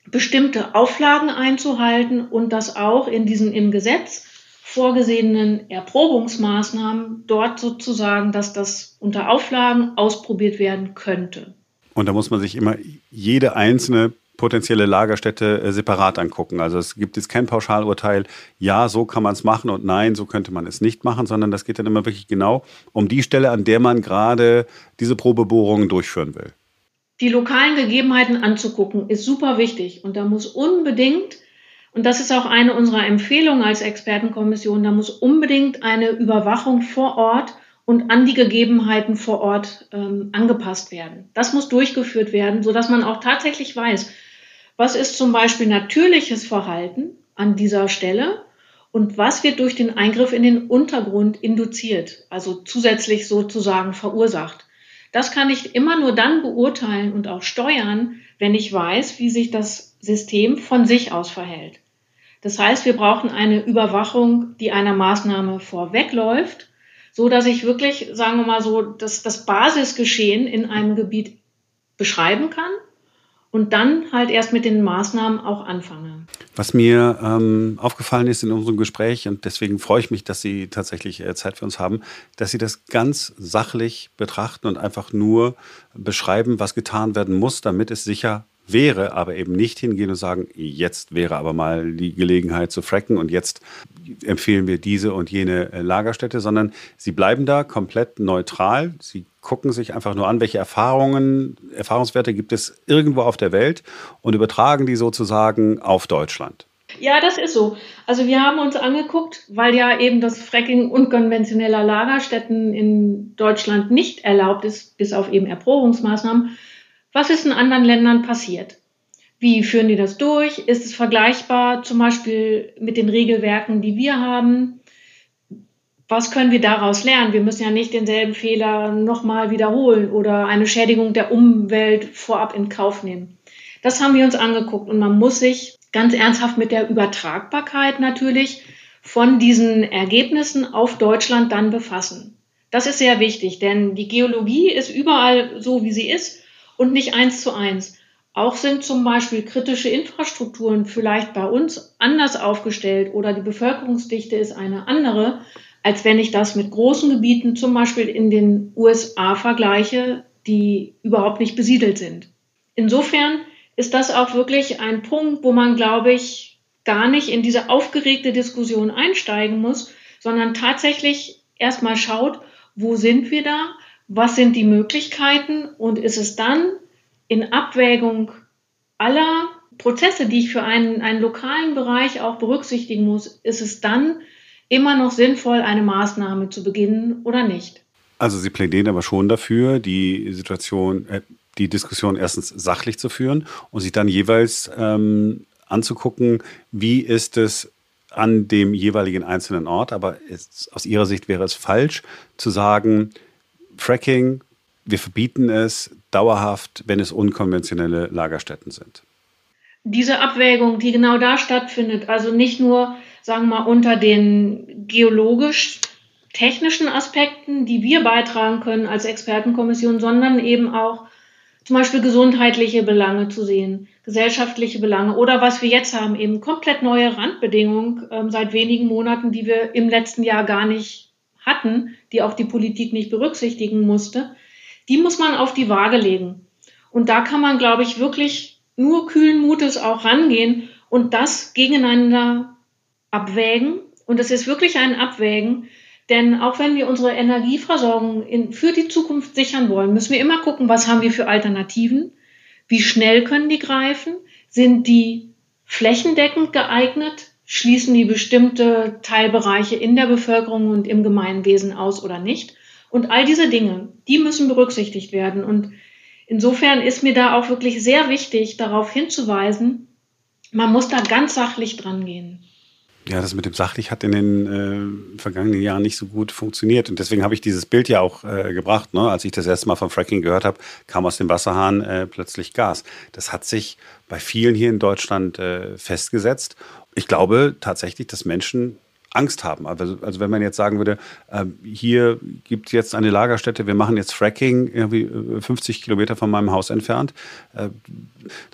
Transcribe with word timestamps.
bestimmte 0.09 0.74
Auflagen 0.74 1.29
einzuhalten 1.29 2.27
und 2.27 2.51
das 2.51 2.75
auch 2.75 3.07
in 3.07 3.25
diesen 3.25 3.53
im 3.53 3.71
Gesetz 3.71 4.25
vorgesehenen 4.69 5.69
Erprobungsmaßnahmen 5.69 7.24
dort 7.25 7.57
sozusagen, 7.57 8.33
dass 8.33 8.51
das 8.51 8.97
unter 9.00 9.29
Auflagen 9.29 9.93
ausprobiert 9.95 10.59
werden 10.59 10.93
könnte. 10.93 11.55
Und 11.93 12.05
da 12.05 12.12
muss 12.12 12.29
man 12.29 12.41
sich 12.41 12.55
immer 12.55 12.75
jede 13.09 13.55
einzelne 13.55 14.12
potenzielle 14.36 14.86
Lagerstätte 14.86 15.62
äh, 15.62 15.71
separat 15.71 16.19
angucken. 16.19 16.59
Also 16.59 16.77
es 16.79 16.95
gibt 16.95 17.15
jetzt 17.15 17.29
kein 17.29 17.45
Pauschalurteil, 17.45 18.25
ja, 18.59 18.89
so 18.89 19.05
kann 19.05 19.24
man 19.24 19.33
es 19.33 19.45
machen 19.45 19.69
und 19.69 19.86
nein, 19.86 20.15
so 20.15 20.25
könnte 20.25 20.51
man 20.51 20.67
es 20.67 20.81
nicht 20.81 21.05
machen, 21.05 21.25
sondern 21.25 21.50
das 21.50 21.63
geht 21.63 21.79
dann 21.79 21.86
immer 21.86 22.05
wirklich 22.05 22.27
genau 22.27 22.63
um 22.91 23.07
die 23.07 23.24
Stelle, 23.24 23.51
an 23.51 23.63
der 23.63 23.79
man 23.79 24.01
gerade 24.01 24.67
diese 25.00 25.15
Probebohrungen 25.15 25.88
durchführen 25.88 26.36
will. 26.36 26.51
Die 27.21 27.29
lokalen 27.29 27.77
Gegebenheiten 27.77 28.43
anzugucken, 28.43 29.09
ist 29.09 29.24
super 29.24 29.57
wichtig 29.57 30.03
und 30.03 30.17
da 30.17 30.25
muss 30.25 30.45
unbedingt 30.45 31.38
und 31.98 32.04
das 32.04 32.20
ist 32.20 32.32
auch 32.32 32.46
eine 32.46 32.75
unserer 32.75 33.08
Empfehlungen 33.08 33.63
als 33.63 33.82
Expertenkommission. 33.82 34.84
Da 34.84 34.92
muss 34.92 35.10
unbedingt 35.10 35.82
eine 35.82 36.10
Überwachung 36.10 36.84
vor 36.84 37.18
Ort 37.18 37.56
und 37.86 38.12
an 38.12 38.27
die 38.27 38.36
Gegebenheiten 38.36 39.16
vor 39.16 39.42
Ort 39.42 39.88
ähm, 39.92 40.30
angepasst 40.32 40.92
werden. 40.92 41.32
Das 41.34 41.54
muss 41.54 41.70
durchgeführt 41.70 42.34
werden, 42.34 42.62
sodass 42.62 42.89
man 42.89 43.01
auch 43.01 43.20
tatsächlich 43.20 43.75
weiß, 43.75 44.12
was 44.75 44.96
ist 44.96 45.18
zum 45.18 45.32
Beispiel 45.32 45.66
natürliches 45.66 46.46
Verhalten 46.46 47.18
an 47.34 47.56
dieser 47.56 47.88
Stelle 47.88 48.44
und 48.92 49.18
was 49.18 49.44
wird 49.44 49.60
durch 49.60 49.74
den 49.74 49.98
Eingriff 49.98 50.34
in 50.34 50.44
den 50.44 50.68
Untergrund 50.68 51.38
induziert, 51.38 52.27
also 52.30 52.62
zusätzlich 52.62 53.27
sozusagen 53.27 53.94
verursacht. 53.94 54.68
Das 55.12 55.32
kann 55.32 55.50
ich 55.50 55.74
immer 55.74 56.00
nur 56.00 56.12
dann 56.12 56.44
beurteilen 56.44 57.12
und 57.13 57.27
auch 57.27 57.42
steuern, 57.42 58.22
wenn 58.38 58.54
ich 58.54 58.72
weiß, 58.72 59.18
wie 59.18 59.32
sich 59.32 59.50
das 59.50 59.98
System 60.00 60.60
von 60.60 60.86
sich 60.86 61.12
aus 61.12 61.32
verhält. 61.32 61.80
Das 62.41 62.60
heißt, 62.60 62.86
wir 62.86 62.96
brauchen 62.96 63.29
eine 63.29 63.65
Überwachung, 63.65 64.56
die 64.60 64.72
einer 64.72 64.94
Maßnahme 64.94 65.60
vorwegläuft, 65.60 66.70
so 67.12 67.29
dass 67.29 67.46
ich 67.46 67.63
wirklich, 67.63 68.10
sagen 68.13 68.38
wir 68.38 68.46
mal 68.46 68.62
so, 68.62 68.82
das, 68.82 69.24
das 69.24 69.46
Basisgeschehen 69.46 70.46
in 70.46 70.70
einem 70.70 70.96
Gebiet 70.96 71.39
beschreiben 71.98 72.50
kann 72.51 72.70
und 73.50 73.74
dann 73.74 74.12
halt 74.12 74.29
erst 74.29 74.53
mit 74.53 74.65
den 74.65 74.84
Maßnahmen 74.84 75.39
auch 75.39 75.65
anfange. 75.65 76.27
Was 76.56 76.74
mir 76.74 77.17
ähm, 77.24 77.79
aufgefallen 77.82 78.27
ist 78.27 78.44
in 78.44 78.51
unserem 78.51 78.77
Gespräch, 78.77 79.27
und 79.27 79.46
deswegen 79.46 79.79
freue 79.79 80.00
ich 80.00 80.12
mich, 80.12 80.24
dass 80.24 80.41
Sie 80.41 80.67
tatsächlich 80.67 81.22
äh, 81.22 81.34
Zeit 81.34 81.58
für 81.58 81.65
uns 81.65 81.79
haben, 81.79 82.01
dass 82.36 82.51
Sie 82.51 82.58
das 82.58 82.86
ganz 82.86 83.34
sachlich 83.38 84.12
betrachten 84.17 84.67
und 84.67 84.77
einfach 84.77 85.13
nur 85.13 85.56
beschreiben, 85.96 86.60
was 86.60 86.75
getan 86.75 87.15
werden 87.15 87.36
muss, 87.39 87.62
damit 87.62 87.89
es 87.89 88.03
sicher 88.03 88.46
wäre, 88.67 89.13
aber 89.13 89.36
eben 89.36 89.53
nicht 89.53 89.79
hingehen 89.79 90.09
und 90.09 90.15
sagen, 90.15 90.47
jetzt 90.53 91.15
wäre 91.15 91.38
aber 91.38 91.53
mal 91.53 91.93
die 91.93 92.13
Gelegenheit 92.13 92.71
zu 92.71 92.81
fracken 92.81 93.17
und 93.17 93.31
jetzt 93.31 93.62
empfehlen 94.25 94.67
wir 94.67 94.77
diese 94.77 95.13
und 95.13 95.31
jene 95.31 95.71
äh, 95.71 95.81
Lagerstätte, 95.81 96.39
sondern 96.39 96.74
sie 96.97 97.12
bleiben 97.12 97.45
da 97.45 97.63
komplett 97.63 98.19
neutral. 98.19 98.93
Sie 99.00 99.25
gucken 99.41 99.71
sich 99.71 99.93
einfach 99.93 100.15
nur 100.15 100.27
an, 100.27 100.39
welche 100.39 100.57
Erfahrungen, 100.57 101.57
Erfahrungswerte 101.75 102.33
gibt 102.33 102.51
es 102.51 102.81
irgendwo 102.86 103.21
auf 103.21 103.38
der 103.38 103.51
Welt 103.51 103.83
und 104.21 104.36
übertragen 104.36 104.86
die 104.86 104.95
sozusagen 104.95 105.81
auf 105.81 106.07
Deutschland. 106.07 106.67
Ja, 107.00 107.19
das 107.19 107.38
ist 107.38 107.53
so. 107.53 107.77
Also 108.05 108.27
wir 108.27 108.41
haben 108.41 108.59
uns 108.59 108.75
angeguckt, 108.75 109.43
weil 109.50 109.75
ja 109.75 110.00
eben 110.00 110.21
das 110.21 110.41
Fracking 110.41 110.89
unkonventioneller 110.89 111.83
Lagerstätten 111.83 112.74
in 112.74 113.36
Deutschland 113.36 113.91
nicht 113.91 114.24
erlaubt 114.24 114.65
ist, 114.65 114.97
bis 114.97 115.13
auf 115.13 115.31
eben 115.31 115.47
Erprobungsmaßnahmen. 115.47 116.57
Was 117.17 117.31
ist 117.31 117.47
in 117.47 117.51
anderen 117.51 117.83
Ländern 117.83 118.21
passiert? 118.21 118.77
Wie 119.39 119.63
führen 119.63 119.88
die 119.88 119.95
das 119.95 120.19
durch? 120.19 120.59
Ist 120.59 120.86
es 120.86 120.93
vergleichbar 120.93 121.81
zum 121.81 121.97
Beispiel 121.97 122.74
mit 122.79 122.95
den 122.95 123.09
Regelwerken, 123.09 123.81
die 123.81 123.95
wir 123.95 124.19
haben? 124.19 124.81
Was 126.07 126.29
können 126.29 126.51
wir 126.51 126.62
daraus 126.62 127.03
lernen? 127.03 127.33
Wir 127.33 127.41
müssen 127.41 127.63
ja 127.63 127.71
nicht 127.71 127.91
denselben 127.91 128.36
Fehler 128.36 128.91
nochmal 128.91 129.50
wiederholen 129.50 130.12
oder 130.12 130.45
eine 130.45 130.67
Schädigung 130.67 131.13
der 131.13 131.31
Umwelt 131.31 132.05
vorab 132.05 132.55
in 132.55 132.69
Kauf 132.69 133.01
nehmen. 133.01 133.39
Das 133.81 134.00
haben 134.00 134.13
wir 134.13 134.24
uns 134.24 134.36
angeguckt 134.36 134.88
und 134.88 135.00
man 135.00 135.17
muss 135.17 135.39
sich 135.39 135.75
ganz 135.91 136.13
ernsthaft 136.13 136.59
mit 136.59 136.71
der 136.71 136.88
Übertragbarkeit 136.88 138.00
natürlich 138.00 138.62
von 139.01 139.39
diesen 139.39 139.81
Ergebnissen 139.81 140.71
auf 140.71 141.00
Deutschland 141.00 141.51
dann 141.51 141.71
befassen. 141.71 142.38
Das 142.69 142.86
ist 142.86 143.00
sehr 143.00 143.19
wichtig, 143.19 143.57
denn 143.57 143.95
die 143.95 144.07
Geologie 144.07 144.69
ist 144.69 144.95
überall 144.95 145.59
so, 145.59 145.83
wie 145.83 145.91
sie 145.91 146.12
ist 146.12 146.43
und 146.77 146.93
nicht 146.93 147.13
eins 147.13 147.41
zu 147.41 147.53
eins. 147.53 147.98
Auch 148.34 148.55
sind 148.55 148.84
zum 148.84 149.03
Beispiel 149.03 149.43
kritische 149.43 149.89
Infrastrukturen 149.89 150.86
vielleicht 150.86 151.34
bei 151.34 151.46
uns 151.46 151.96
anders 151.98 152.39
aufgestellt 152.39 153.13
oder 153.13 153.34
die 153.34 153.41
Bevölkerungsdichte 153.41 154.36
ist 154.36 154.51
eine 154.51 154.88
andere, 154.88 155.41
als 155.81 156.05
wenn 156.05 156.19
ich 156.19 156.31
das 156.31 156.55
mit 156.55 156.69
großen 156.69 157.10
Gebieten 157.10 157.55
zum 157.55 157.74
Beispiel 157.74 158.07
in 158.07 158.29
den 158.29 158.74
USA 158.75 159.36
vergleiche, 159.36 160.25
die 160.46 160.96
überhaupt 161.01 161.39
nicht 161.39 161.55
besiedelt 161.55 161.98
sind. 161.98 162.29
Insofern 162.75 163.41
ist 163.75 163.93
das 163.93 164.13
auch 164.13 164.36
wirklich 164.36 164.79
ein 164.79 165.01
Punkt, 165.01 165.43
wo 165.43 165.51
man, 165.51 165.75
glaube 165.75 166.13
ich, 166.13 166.60
gar 166.84 167.07
nicht 167.07 167.29
in 167.29 167.41
diese 167.41 167.69
aufgeregte 167.69 168.34
Diskussion 168.34 168.91
einsteigen 168.91 169.60
muss, 169.60 169.93
sondern 170.19 170.53
tatsächlich 170.53 171.43
erstmal 171.57 171.98
schaut, 171.98 172.39
wo 172.75 172.96
sind 172.96 173.31
wir 173.31 173.43
da, 173.43 173.72
was 174.08 174.36
sind 174.36 174.56
die 174.56 174.64
Möglichkeiten 174.64 175.66
und 175.78 176.00
ist 176.00 176.18
es 176.18 176.36
dann 176.36 176.72
in 177.28 177.52
Abwägung 177.52 178.32
aller 178.98 179.50
Prozesse, 179.78 180.28
die 180.28 180.40
ich 180.40 180.52
für 180.52 180.64
einen, 180.64 181.02
einen 181.02 181.22
lokalen 181.22 181.76
Bereich 181.76 182.22
auch 182.22 182.38
berücksichtigen 182.38 183.06
muss, 183.06 183.28
ist 183.44 183.62
es 183.62 183.82
dann 183.82 184.22
immer 184.70 184.98
noch 184.98 185.12
sinnvoll, 185.12 185.62
eine 185.62 185.82
Maßnahme 185.82 186.50
zu 186.50 186.64
beginnen 186.64 187.22
oder 187.24 187.48
nicht. 187.48 187.82
Also 188.20 188.40
Sie 188.40 188.50
plädieren 188.50 188.88
aber 188.88 189.02
schon 189.02 189.30
dafür, 189.30 189.80
die 189.80 190.34
Situation, 190.34 191.08
äh, 191.10 191.22
die 191.58 191.70
Diskussion 191.70 192.16
erstens 192.16 192.50
sachlich 192.50 192.98
zu 192.98 193.10
führen 193.10 193.48
und 193.72 193.82
sich 193.82 193.92
dann 193.92 194.08
jeweils 194.08 194.70
ähm, 194.78 195.46
anzugucken, 195.68 196.44
wie 196.72 197.02
ist 197.02 197.38
es 197.38 197.72
an 198.10 198.48
dem 198.48 198.74
jeweiligen 198.74 199.24
einzelnen 199.24 199.68
Ort. 199.68 199.94
Aber 199.94 200.18
es, 200.30 200.70
aus 200.72 200.86
Ihrer 200.86 201.06
Sicht 201.06 201.28
wäre 201.28 201.44
es 201.44 201.54
falsch 201.54 202.04
zu 202.38 202.50
sagen, 202.50 203.12
Fracking, 203.77 204.43
wir 204.86 205.00
verbieten 205.00 205.50
es 205.50 205.96
dauerhaft, 206.12 206.84
wenn 206.88 207.00
es 207.00 207.12
unkonventionelle 207.12 208.07
Lagerstätten 208.07 208.72
sind. 208.72 209.03
Diese 209.84 210.19
Abwägung, 210.19 210.79
die 210.79 210.91
genau 210.91 211.17
da 211.17 211.38
stattfindet, 211.38 212.10
also 212.10 212.34
nicht 212.34 212.60
nur, 212.60 212.96
sagen 213.22 213.48
wir 213.48 213.60
mal, 213.60 213.65
unter 213.65 213.96
den 213.96 214.86
geologisch 214.88 215.79
technischen 216.34 216.88
Aspekten, 216.88 217.65
die 217.65 217.81
wir 217.81 218.03
beitragen 218.03 218.60
können 218.60 218.86
als 218.86 219.05
Expertenkommission, 219.05 220.00
sondern 220.00 220.39
eben 220.39 220.74
auch 220.74 221.05
zum 221.63 221.75
Beispiel 221.75 222.01
gesundheitliche 222.01 222.84
Belange 222.84 223.27
zu 223.27 223.43
sehen, 223.43 223.88
gesellschaftliche 224.03 224.79
Belange 224.79 225.17
oder 225.17 225.41
was 225.41 225.62
wir 225.62 225.67
jetzt 225.67 225.99
haben, 225.99 226.15
eben 226.15 226.39
komplett 226.39 226.82
neue 226.82 227.17
Randbedingungen 227.17 228.08
ähm, 228.10 228.30
seit 228.30 228.54
wenigen 228.54 228.88
Monaten, 228.88 229.34
die 229.34 229.45
wir 229.45 229.75
im 229.75 229.89
letzten 229.89 230.23
Jahr 230.23 230.45
gar 230.45 230.65
nicht 230.65 231.07
hatten, 231.47 231.95
die 232.12 232.21
auch 232.21 232.33
die 232.33 232.45
Politik 232.45 232.93
nicht 232.93 233.10
berücksichtigen 233.10 233.81
musste, 233.81 234.36
die 234.89 234.97
muss 234.97 235.17
man 235.17 235.33
auf 235.33 235.55
die 235.55 235.69
Waage 235.69 235.97
legen. 235.97 236.45
Und 236.91 237.10
da 237.10 237.21
kann 237.21 237.41
man, 237.41 237.57
glaube 237.57 237.83
ich, 237.83 237.99
wirklich 237.99 238.62
nur 238.75 239.07
kühlen 239.07 239.39
Mutes 239.39 239.77
auch 239.77 240.05
rangehen 240.05 240.69
und 240.89 241.13
das 241.13 241.53
gegeneinander 241.53 242.55
abwägen. 243.10 243.79
Und 244.05 244.19
es 244.19 244.29
ist 244.29 244.47
wirklich 244.47 244.77
ein 244.77 244.95
Abwägen, 244.95 245.69
denn 246.10 246.39
auch 246.39 246.60
wenn 246.60 246.75
wir 246.75 246.88
unsere 246.88 247.12
Energieversorgung 247.12 248.25
in, 248.25 248.53
für 248.53 248.71
die 248.71 248.88
Zukunft 248.88 249.36
sichern 249.36 249.69
wollen, 249.69 249.93
müssen 249.93 250.13
wir 250.13 250.21
immer 250.21 250.41
gucken, 250.41 250.69
was 250.69 250.88
haben 250.88 251.01
wir 251.01 251.12
für 251.12 251.27
Alternativen, 251.27 252.13
wie 252.67 252.81
schnell 252.81 253.23
können 253.23 253.49
die 253.49 253.60
greifen, 253.60 254.15
sind 254.47 254.88
die 254.88 255.33
flächendeckend 255.65 256.53
geeignet, 256.53 257.27
schließen 257.49 257.93
die 257.93 258.03
bestimmte 258.03 258.99
Teilbereiche 259.01 259.77
in 259.77 259.95
der 259.95 260.05
Bevölkerung 260.05 260.69
und 260.69 260.86
im 260.86 261.01
Gemeinwesen 261.01 261.71
aus 261.71 262.03
oder 262.03 262.19
nicht. 262.19 262.55
Und 262.89 263.10
all 263.10 263.23
diese 263.23 263.49
Dinge, 263.49 263.88
die 264.07 264.19
müssen 264.19 264.49
berücksichtigt 264.49 265.13
werden. 265.13 265.45
Und 265.45 265.71
insofern 266.27 266.81
ist 266.81 267.03
mir 267.03 267.13
da 267.13 267.36
auch 267.36 267.49
wirklich 267.49 267.81
sehr 267.81 268.10
wichtig, 268.10 268.57
darauf 268.57 268.91
hinzuweisen, 268.91 269.88
man 270.51 270.73
muss 270.73 270.89
da 270.89 270.99
ganz 270.99 271.36
sachlich 271.36 271.77
dran 271.77 272.05
gehen. 272.05 272.43
Ja, 273.07 273.21
das 273.21 273.33
mit 273.33 273.45
dem 273.45 273.53
sachlich 273.53 273.91
hat 273.91 274.03
in 274.03 274.12
den 274.12 275.15
äh, 275.15 275.21
vergangenen 275.21 275.62
Jahren 275.62 275.81
nicht 275.81 275.95
so 275.95 276.07
gut 276.07 276.33
funktioniert. 276.33 276.89
Und 276.89 276.99
deswegen 276.99 277.23
habe 277.23 277.33
ich 277.33 277.39
dieses 277.39 277.65
Bild 277.65 277.88
ja 277.88 278.01
auch 278.01 278.25
äh, 278.25 278.53
gebracht. 278.53 278.93
Ne? 278.93 279.10
Als 279.10 279.23
ich 279.23 279.31
das 279.31 279.47
erste 279.47 279.69
Mal 279.69 279.75
vom 279.75 279.89
Fracking 279.89 280.21
gehört 280.21 280.43
habe, 280.43 280.57
kam 280.88 281.05
aus 281.05 281.15
dem 281.15 281.29
Wasserhahn 281.29 281.81
äh, 281.81 282.07
plötzlich 282.07 282.53
Gas. 282.53 282.83
Das 283.13 283.31
hat 283.31 283.45
sich 283.45 283.77
bei 284.10 284.19
vielen 284.19 284.55
hier 284.55 284.69
in 284.69 284.79
Deutschland 284.79 285.39
äh, 285.39 285.77
festgesetzt. 285.77 286.57
Ich 286.97 287.07
glaube 287.07 287.55
tatsächlich, 287.60 288.07
dass 288.07 288.25
Menschen 288.25 288.79
Angst 289.12 289.43
haben. 289.43 289.67
Also, 289.67 289.97
also 290.01 290.19
wenn 290.19 290.31
man 290.31 290.41
jetzt 290.41 290.57
sagen 290.57 290.79
würde, 290.79 290.97
äh, 291.31 291.45
hier 291.63 292.19
gibt 292.43 292.67
es 292.67 292.71
jetzt 292.71 292.95
eine 292.95 293.12
Lagerstätte, 293.12 293.67
wir 293.67 293.75
machen 293.75 293.97
jetzt 293.97 294.13
Fracking 294.13 294.67
irgendwie 294.73 295.07
50 295.39 295.77
äh, 295.77 295.81
Kilometer 295.83 296.15
von 296.15 296.31
meinem 296.31 296.51
Haus 296.51 296.71
entfernt, 296.71 297.13
äh, 297.53 297.69
dann 297.69 297.71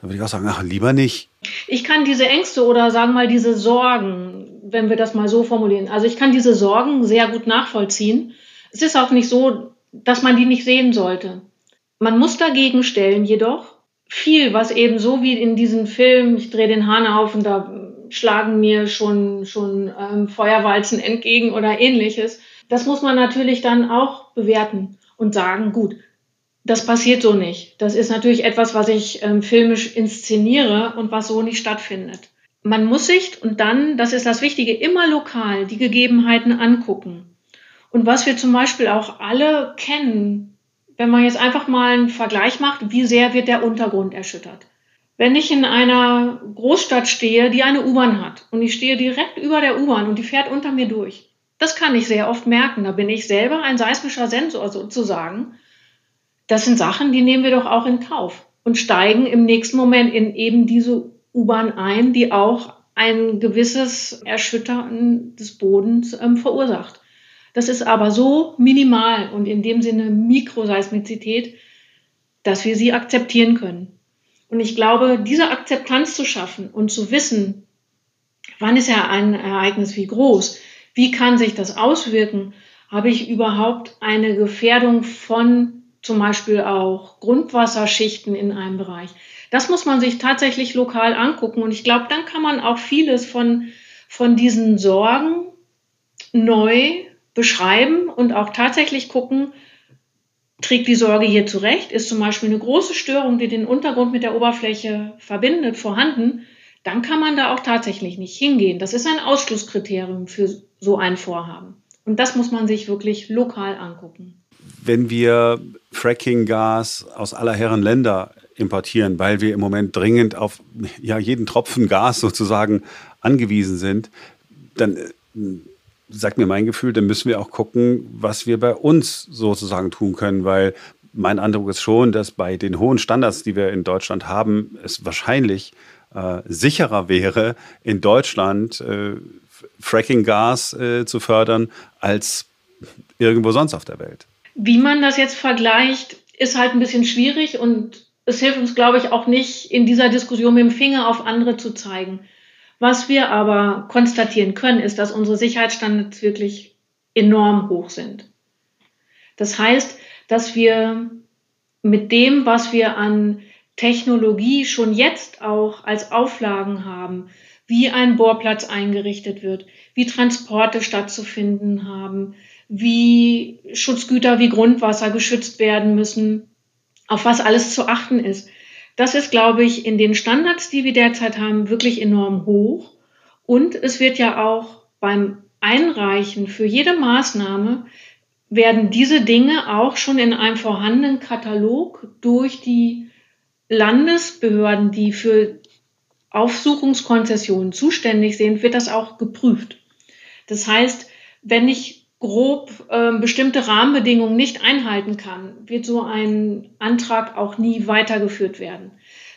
würde 0.01 0.15
ich 0.15 0.21
auch 0.21 0.27
sagen, 0.27 0.45
ach, 0.47 0.61
lieber 0.61 0.91
nicht. 0.91 1.29
Ich 1.67 1.85
kann 1.85 2.03
diese 2.03 2.27
Ängste 2.27 2.65
oder 2.65 2.91
sagen 2.91 3.11
wir 3.11 3.21
mal 3.21 3.27
diese 3.27 3.55
Sorgen, 3.55 4.45
wenn 4.63 4.89
wir 4.89 4.97
das 4.97 5.13
mal 5.13 5.29
so 5.29 5.43
formulieren, 5.43 5.87
also 5.87 6.05
ich 6.05 6.17
kann 6.17 6.33
diese 6.33 6.53
Sorgen 6.53 7.05
sehr 7.05 7.29
gut 7.29 7.47
nachvollziehen. 7.47 8.33
Es 8.71 8.81
ist 8.81 8.97
auch 8.97 9.11
nicht 9.11 9.29
so, 9.29 9.71
dass 9.93 10.21
man 10.21 10.35
die 10.35 10.45
nicht 10.45 10.65
sehen 10.65 10.91
sollte. 10.91 11.41
Man 11.99 12.19
muss 12.19 12.37
dagegen 12.37 12.83
stellen 12.83 13.23
jedoch 13.23 13.73
viel, 14.09 14.53
was 14.53 14.71
eben 14.71 14.99
so 14.99 15.21
wie 15.21 15.33
in 15.33 15.55
diesem 15.55 15.87
Film, 15.87 16.35
ich 16.37 16.51
drehe 16.51 16.67
den 16.67 16.87
Hahn 16.87 17.07
auf 17.07 17.33
und 17.33 17.43
da 17.43 17.82
schlagen 18.15 18.59
mir 18.59 18.87
schon, 18.87 19.45
schon 19.45 19.91
ähm, 19.99 20.27
Feuerwalzen 20.27 20.99
entgegen 20.99 21.51
oder 21.51 21.79
ähnliches. 21.79 22.39
Das 22.69 22.85
muss 22.85 23.01
man 23.01 23.15
natürlich 23.15 23.61
dann 23.61 23.89
auch 23.89 24.31
bewerten 24.33 24.97
und 25.17 25.33
sagen, 25.33 25.71
gut, 25.71 25.95
das 26.63 26.85
passiert 26.85 27.21
so 27.21 27.33
nicht. 27.33 27.81
Das 27.81 27.95
ist 27.95 28.09
natürlich 28.09 28.45
etwas, 28.45 28.73
was 28.73 28.87
ich 28.87 29.21
ähm, 29.23 29.41
filmisch 29.41 29.95
inszeniere 29.95 30.93
und 30.97 31.11
was 31.11 31.27
so 31.27 31.41
nicht 31.41 31.57
stattfindet. 31.57 32.29
Man 32.61 32.85
muss 32.85 33.07
sich, 33.07 33.41
und 33.43 33.59
dann, 33.59 33.97
das 33.97 34.13
ist 34.13 34.25
das 34.25 34.41
Wichtige, 34.41 34.73
immer 34.73 35.07
lokal 35.07 35.65
die 35.65 35.77
Gegebenheiten 35.77 36.53
angucken. 36.53 37.35
Und 37.91 38.05
was 38.05 38.25
wir 38.25 38.37
zum 38.37 38.53
Beispiel 38.53 38.87
auch 38.87 39.19
alle 39.19 39.73
kennen, 39.75 40.57
wenn 40.97 41.09
man 41.09 41.23
jetzt 41.23 41.39
einfach 41.39 41.67
mal 41.67 41.93
einen 41.93 42.09
Vergleich 42.09 42.59
macht, 42.59 42.91
wie 42.91 43.05
sehr 43.05 43.33
wird 43.33 43.47
der 43.47 43.63
Untergrund 43.63 44.13
erschüttert. 44.13 44.65
Wenn 45.17 45.35
ich 45.35 45.51
in 45.51 45.63
einer 45.63 46.41
Großstadt 46.55 47.07
stehe, 47.07 47.49
die 47.51 47.63
eine 47.63 47.85
U-Bahn 47.85 48.25
hat 48.25 48.47
und 48.51 48.61
ich 48.61 48.73
stehe 48.73 48.97
direkt 48.97 49.37
über 49.37 49.61
der 49.61 49.79
U-Bahn 49.79 50.07
und 50.07 50.17
die 50.17 50.23
fährt 50.23 50.51
unter 50.51 50.71
mir 50.71 50.87
durch, 50.87 51.29
das 51.59 51.75
kann 51.75 51.95
ich 51.95 52.07
sehr 52.07 52.29
oft 52.29 52.47
merken. 52.47 52.83
Da 52.83 52.91
bin 52.91 53.09
ich 53.09 53.27
selber 53.27 53.61
ein 53.61 53.77
seismischer 53.77 54.27
Sensor 54.27 54.69
sozusagen. 54.69 55.53
Das 56.47 56.65
sind 56.65 56.77
Sachen, 56.77 57.11
die 57.11 57.21
nehmen 57.21 57.43
wir 57.43 57.51
doch 57.51 57.65
auch 57.65 57.85
in 57.85 57.99
Kauf 57.99 58.47
und 58.63 58.77
steigen 58.77 59.25
im 59.27 59.45
nächsten 59.45 59.77
Moment 59.77 60.13
in 60.13 60.35
eben 60.35 60.65
diese 60.67 61.11
U-Bahn 61.33 61.73
ein, 61.73 62.11
die 62.11 62.31
auch 62.31 62.73
ein 62.95 63.39
gewisses 63.39 64.21
Erschüttern 64.25 65.35
des 65.35 65.57
Bodens 65.57 66.19
ähm, 66.19 66.37
verursacht. 66.37 67.01
Das 67.53 67.69
ist 67.69 67.83
aber 67.83 68.11
so 68.11 68.55
minimal 68.57 69.29
und 69.29 69.45
in 69.45 69.61
dem 69.61 69.81
Sinne 69.81 70.09
Mikroseismizität, 70.09 71.55
dass 72.41 72.65
wir 72.65 72.75
sie 72.75 72.93
akzeptieren 72.93 73.55
können. 73.55 73.92
Und 74.53 74.59
ich 74.59 74.75
glaube, 74.75 75.17
diese 75.17 75.49
Akzeptanz 75.49 76.15
zu 76.15 76.25
schaffen 76.25 76.69
und 76.69 76.91
zu 76.91 77.09
wissen, 77.09 77.65
wann 78.59 78.77
ist 78.77 78.87
ja 78.87 79.09
ein 79.09 79.33
Ereignis 79.33 79.95
wie 79.95 80.05
groß, 80.05 80.59
wie 80.93 81.09
kann 81.09 81.39
sich 81.39 81.55
das 81.55 81.75
auswirken, 81.75 82.53
habe 82.87 83.09
ich 83.09 83.29
überhaupt 83.29 83.97
eine 83.99 84.35
Gefährdung 84.35 85.01
von 85.01 85.81
zum 86.03 86.19
Beispiel 86.19 86.61
auch 86.61 87.19
Grundwasserschichten 87.19 88.35
in 88.35 88.51
einem 88.51 88.77
Bereich. 88.77 89.09
Das 89.49 89.69
muss 89.69 89.85
man 89.85 89.99
sich 89.99 90.19
tatsächlich 90.19 90.75
lokal 90.75 91.15
angucken. 91.15 91.63
Und 91.63 91.71
ich 91.71 91.83
glaube, 91.83 92.05
dann 92.07 92.25
kann 92.25 92.43
man 92.43 92.59
auch 92.59 92.77
vieles 92.77 93.25
von, 93.25 93.69
von 94.07 94.35
diesen 94.35 94.77
Sorgen 94.77 95.47
neu 96.31 97.05
beschreiben 97.33 98.07
und 98.07 98.33
auch 98.33 98.51
tatsächlich 98.51 99.09
gucken, 99.09 99.51
trägt 100.63 100.87
die 100.87 100.95
Sorge 100.95 101.25
hier 101.25 101.45
zurecht? 101.45 101.91
Ist 101.91 102.09
zum 102.09 102.19
Beispiel 102.19 102.49
eine 102.49 102.59
große 102.59 102.93
Störung, 102.93 103.37
die 103.37 103.47
den 103.47 103.65
Untergrund 103.65 104.11
mit 104.11 104.23
der 104.23 104.35
Oberfläche 104.35 105.13
verbindet, 105.19 105.77
vorhanden? 105.77 106.45
Dann 106.83 107.01
kann 107.01 107.19
man 107.19 107.37
da 107.37 107.53
auch 107.53 107.59
tatsächlich 107.59 108.17
nicht 108.17 108.35
hingehen. 108.37 108.79
Das 108.79 108.93
ist 108.93 109.07
ein 109.07 109.19
Ausschlusskriterium 109.19 110.27
für 110.27 110.49
so 110.79 110.97
ein 110.97 111.17
Vorhaben. 111.17 111.75
Und 112.05 112.19
das 112.19 112.35
muss 112.35 112.51
man 112.51 112.67
sich 112.67 112.87
wirklich 112.87 113.29
lokal 113.29 113.77
angucken. 113.77 114.35
Wenn 114.83 115.09
wir 115.09 115.61
Fracking-Gas 115.91 117.07
aus 117.15 117.33
aller 117.33 117.53
Herren 117.53 117.81
Länder 117.81 118.33
importieren, 118.55 119.17
weil 119.19 119.41
wir 119.41 119.53
im 119.53 119.59
Moment 119.59 119.95
dringend 119.95 120.35
auf 120.35 120.61
ja, 121.01 121.17
jeden 121.17 121.45
Tropfen 121.45 121.87
Gas 121.87 122.19
sozusagen 122.19 122.83
angewiesen 123.21 123.77
sind, 123.77 124.09
dann 124.75 124.97
äh, 124.97 125.09
sagt 126.09 126.37
mir 126.37 126.45
mein 126.45 126.65
Gefühl, 126.65 126.93
dann 126.93 127.05
müssen 127.05 127.29
wir 127.29 127.39
auch 127.39 127.49
gucken, 127.49 128.07
was 128.11 128.45
wir 128.45 128.59
bei 128.59 128.73
uns 128.73 129.23
sozusagen 129.23 129.91
tun 129.91 130.15
können, 130.15 130.43
weil 130.43 130.73
mein 131.13 131.39
Eindruck 131.39 131.69
ist 131.69 131.81
schon, 131.81 132.11
dass 132.11 132.31
bei 132.31 132.57
den 132.57 132.79
hohen 132.79 132.97
Standards, 132.97 133.43
die 133.43 133.55
wir 133.55 133.71
in 133.71 133.83
Deutschland 133.83 134.27
haben, 134.27 134.77
es 134.83 135.05
wahrscheinlich 135.05 135.73
äh, 136.13 136.41
sicherer 136.45 137.07
wäre, 137.07 137.55
in 137.83 138.01
Deutschland 138.01 138.81
äh, 138.81 139.15
Fracking-Gas 139.79 140.73
äh, 140.73 141.05
zu 141.05 141.19
fördern, 141.19 141.71
als 141.99 142.45
irgendwo 143.19 143.51
sonst 143.51 143.73
auf 143.73 143.85
der 143.85 143.99
Welt. 143.99 144.25
Wie 144.55 144.77
man 144.77 145.01
das 145.01 145.17
jetzt 145.17 145.35
vergleicht, 145.35 146.17
ist 146.37 146.57
halt 146.57 146.73
ein 146.73 146.79
bisschen 146.79 147.05
schwierig 147.05 147.59
und 147.59 148.05
es 148.25 148.39
hilft 148.39 148.57
uns, 148.57 148.75
glaube 148.75 148.97
ich, 148.97 149.11
auch 149.11 149.27
nicht, 149.27 149.71
in 149.71 149.85
dieser 149.85 150.09
Diskussion 150.09 150.53
mit 150.53 150.63
dem 150.63 150.71
Finger 150.71 151.07
auf 151.07 151.25
andere 151.25 151.57
zu 151.57 151.73
zeigen. 151.73 152.19
Was 152.83 153.07
wir 153.07 153.29
aber 153.29 153.87
konstatieren 153.87 154.55
können, 154.55 154.81
ist, 154.81 154.99
dass 154.99 155.13
unsere 155.13 155.37
Sicherheitsstandards 155.37 156.21
wirklich 156.21 156.75
enorm 157.13 157.69
hoch 157.69 157.89
sind. 157.89 158.29
Das 159.37 159.57
heißt, 159.57 159.97
dass 160.27 160.53
wir 160.53 161.09
mit 161.81 162.11
dem, 162.11 162.45
was 162.45 162.73
wir 162.73 162.97
an 162.97 163.39
Technologie 163.77 164.65
schon 164.65 164.93
jetzt 164.93 165.41
auch 165.41 165.85
als 165.85 166.11
Auflagen 166.11 166.83
haben, 166.83 167.29
wie 167.67 167.87
ein 167.87 168.17
Bohrplatz 168.17 168.65
eingerichtet 168.65 169.43
wird, 169.43 169.65
wie 169.93 170.05
Transporte 170.05 170.81
stattzufinden 170.81 171.87
haben, 171.87 172.35
wie 172.67 173.61
Schutzgüter 173.71 174.39
wie 174.39 174.49
Grundwasser 174.49 175.09
geschützt 175.09 175.59
werden 175.59 175.95
müssen, 175.95 176.53
auf 177.07 177.23
was 177.23 177.39
alles 177.39 177.73
zu 177.73 177.87
achten 177.87 178.19
ist, 178.19 178.49
das 178.95 179.15
ist, 179.15 179.31
glaube 179.31 179.63
ich, 179.63 179.85
in 179.85 179.97
den 179.97 180.15
Standards, 180.15 180.69
die 180.69 180.83
wir 180.83 180.93
derzeit 180.93 181.37
haben, 181.37 181.69
wirklich 181.69 182.01
enorm 182.01 182.45
hoch. 182.45 182.91
Und 183.45 183.75
es 183.75 183.99
wird 183.99 184.17
ja 184.17 184.43
auch 184.43 184.83
beim 184.99 185.43
Einreichen 185.59 186.47
für 186.47 186.65
jede 186.65 186.97
Maßnahme 186.97 187.85
werden 188.49 188.91
diese 188.91 189.21
Dinge 189.21 189.75
auch 189.75 189.97
schon 189.97 190.19
in 190.19 190.33
einem 190.33 190.57
vorhandenen 190.57 191.19
Katalog 191.19 192.07
durch 192.21 192.61
die 192.61 193.09
Landesbehörden, 193.67 194.91
die 194.91 195.11
für 195.11 195.59
Aufsuchungskonzessionen 196.29 197.71
zuständig 197.71 198.37
sind, 198.37 198.61
wird 198.61 198.73
das 198.73 198.89
auch 198.89 199.17
geprüft. 199.17 199.77
Das 200.47 200.67
heißt, 200.67 201.09
wenn 201.41 201.67
ich 201.67 202.02
grob 202.23 202.71
äh, 202.89 203.11
bestimmte 203.19 203.67
Rahmenbedingungen 203.67 204.37
nicht 204.37 204.63
einhalten 204.63 205.17
kann, 205.17 205.55
wird 205.65 205.85
so 205.85 206.01
ein 206.01 206.69
Antrag 206.79 207.37
auch 207.37 207.57
nie 207.57 207.85
weitergeführt 207.85 208.61
werden. 208.61 208.91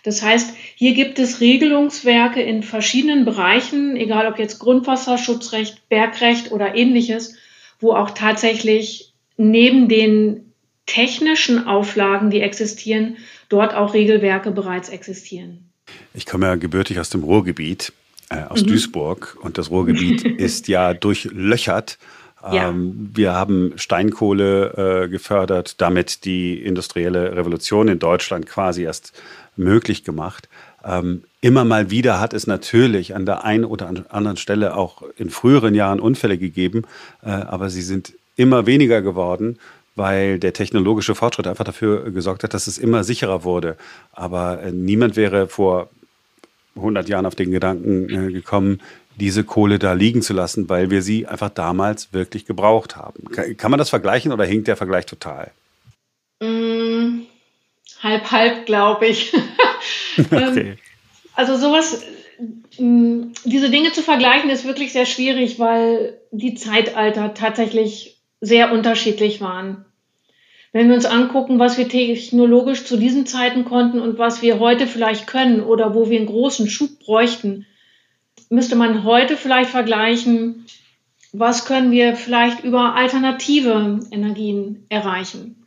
Das 0.04 0.22
heißt, 0.22 0.54
hier 0.76 0.94
gibt 0.94 1.18
es 1.18 1.40
Regelungswerke 1.40 2.40
in 2.40 2.62
verschiedenen 2.62 3.24
Bereichen, 3.24 3.96
egal 3.96 4.28
ob 4.28 4.38
jetzt 4.38 4.60
Grundwasserschutzrecht, 4.60 5.88
Bergrecht 5.88 6.52
oder 6.52 6.76
ähnliches, 6.76 7.34
wo 7.80 7.92
auch 7.92 8.12
tatsächlich 8.12 9.12
neben 9.36 9.88
den 9.88 10.52
technischen 10.86 11.66
Auflagen, 11.66 12.30
die 12.30 12.40
existieren, 12.40 13.16
dort 13.48 13.74
auch 13.74 13.94
Regelwerke 13.94 14.52
bereits 14.52 14.90
existieren. 14.90 15.72
Ich 16.14 16.24
komme 16.24 16.46
ja 16.46 16.54
gebürtig 16.54 17.00
aus 17.00 17.10
dem 17.10 17.24
Ruhrgebiet, 17.24 17.92
äh, 18.30 18.44
aus 18.44 18.62
mhm. 18.62 18.68
Duisburg, 18.68 19.36
und 19.42 19.58
das 19.58 19.72
Ruhrgebiet 19.72 20.22
ist 20.38 20.68
ja 20.68 20.94
durchlöchert 20.94 21.98
ja. 22.42 22.68
Ähm, 22.68 23.10
wir 23.14 23.32
haben 23.32 23.72
Steinkohle 23.76 25.04
äh, 25.04 25.08
gefördert, 25.08 25.80
damit 25.80 26.24
die 26.24 26.62
industrielle 26.62 27.34
Revolution 27.34 27.88
in 27.88 27.98
Deutschland 27.98 28.46
quasi 28.46 28.82
erst 28.82 29.12
möglich 29.56 30.04
gemacht. 30.04 30.48
Ähm, 30.84 31.24
immer 31.40 31.64
mal 31.64 31.90
wieder 31.90 32.20
hat 32.20 32.34
es 32.34 32.46
natürlich 32.46 33.14
an 33.14 33.26
der 33.26 33.44
einen 33.44 33.64
oder 33.64 33.92
anderen 34.10 34.36
Stelle 34.36 34.76
auch 34.76 35.02
in 35.16 35.30
früheren 35.30 35.74
Jahren 35.74 35.98
Unfälle 35.98 36.38
gegeben, 36.38 36.84
äh, 37.22 37.30
aber 37.30 37.70
sie 37.70 37.82
sind 37.82 38.12
immer 38.36 38.66
weniger 38.66 39.02
geworden, 39.02 39.58
weil 39.96 40.38
der 40.38 40.52
technologische 40.52 41.14
Fortschritt 41.14 41.46
einfach 41.46 41.64
dafür 41.64 42.10
gesorgt 42.10 42.44
hat, 42.44 42.54
dass 42.54 42.66
es 42.66 42.78
immer 42.78 43.02
sicherer 43.02 43.44
wurde. 43.44 43.76
Aber 44.12 44.62
äh, 44.62 44.70
niemand 44.70 45.16
wäre 45.16 45.48
vor 45.48 45.88
100 46.76 47.08
Jahren 47.08 47.26
auf 47.26 47.34
den 47.34 47.50
Gedanken 47.50 48.10
äh, 48.10 48.32
gekommen, 48.32 48.80
diese 49.16 49.44
Kohle 49.44 49.78
da 49.78 49.92
liegen 49.94 50.22
zu 50.22 50.32
lassen, 50.32 50.68
weil 50.68 50.90
wir 50.90 51.02
sie 51.02 51.26
einfach 51.26 51.50
damals 51.50 52.12
wirklich 52.12 52.46
gebraucht 52.46 52.96
haben. 52.96 53.24
Kann, 53.56 53.70
man 53.70 53.78
das 53.78 53.90
vergleichen 53.90 54.32
oder 54.32 54.44
hinkt 54.44 54.68
der 54.68 54.76
Vergleich 54.76 55.06
total? 55.06 55.50
Mm, 56.40 57.22
halb, 58.02 58.30
halb, 58.30 58.66
glaube 58.66 59.06
ich. 59.06 59.32
okay. 60.18 60.70
Ähm, 60.70 60.78
also 61.34 61.56
sowas, 61.56 62.02
mm, 62.78 63.32
diese 63.44 63.70
Dinge 63.70 63.92
zu 63.92 64.02
vergleichen, 64.02 64.50
ist 64.50 64.66
wirklich 64.66 64.92
sehr 64.92 65.06
schwierig, 65.06 65.58
weil 65.58 66.18
die 66.30 66.54
Zeitalter 66.54 67.34
tatsächlich 67.34 68.18
sehr 68.40 68.72
unterschiedlich 68.72 69.40
waren. 69.40 69.84
Wenn 70.72 70.88
wir 70.88 70.94
uns 70.94 71.06
angucken, 71.06 71.58
was 71.58 71.78
wir 71.78 71.88
technologisch 71.88 72.84
zu 72.84 72.98
diesen 72.98 73.24
Zeiten 73.24 73.64
konnten 73.64 73.98
und 73.98 74.18
was 74.18 74.42
wir 74.42 74.58
heute 74.58 74.86
vielleicht 74.86 75.26
können 75.26 75.62
oder 75.62 75.94
wo 75.94 76.10
wir 76.10 76.18
einen 76.18 76.26
großen 76.26 76.68
Schub 76.68 76.98
bräuchten, 76.98 77.64
müsste 78.48 78.76
man 78.76 79.04
heute 79.04 79.36
vielleicht 79.36 79.70
vergleichen, 79.70 80.66
was 81.32 81.66
können 81.66 81.90
wir 81.90 82.16
vielleicht 82.16 82.64
über 82.64 82.94
alternative 82.94 84.00
Energien 84.10 84.86
erreichen. 84.88 85.66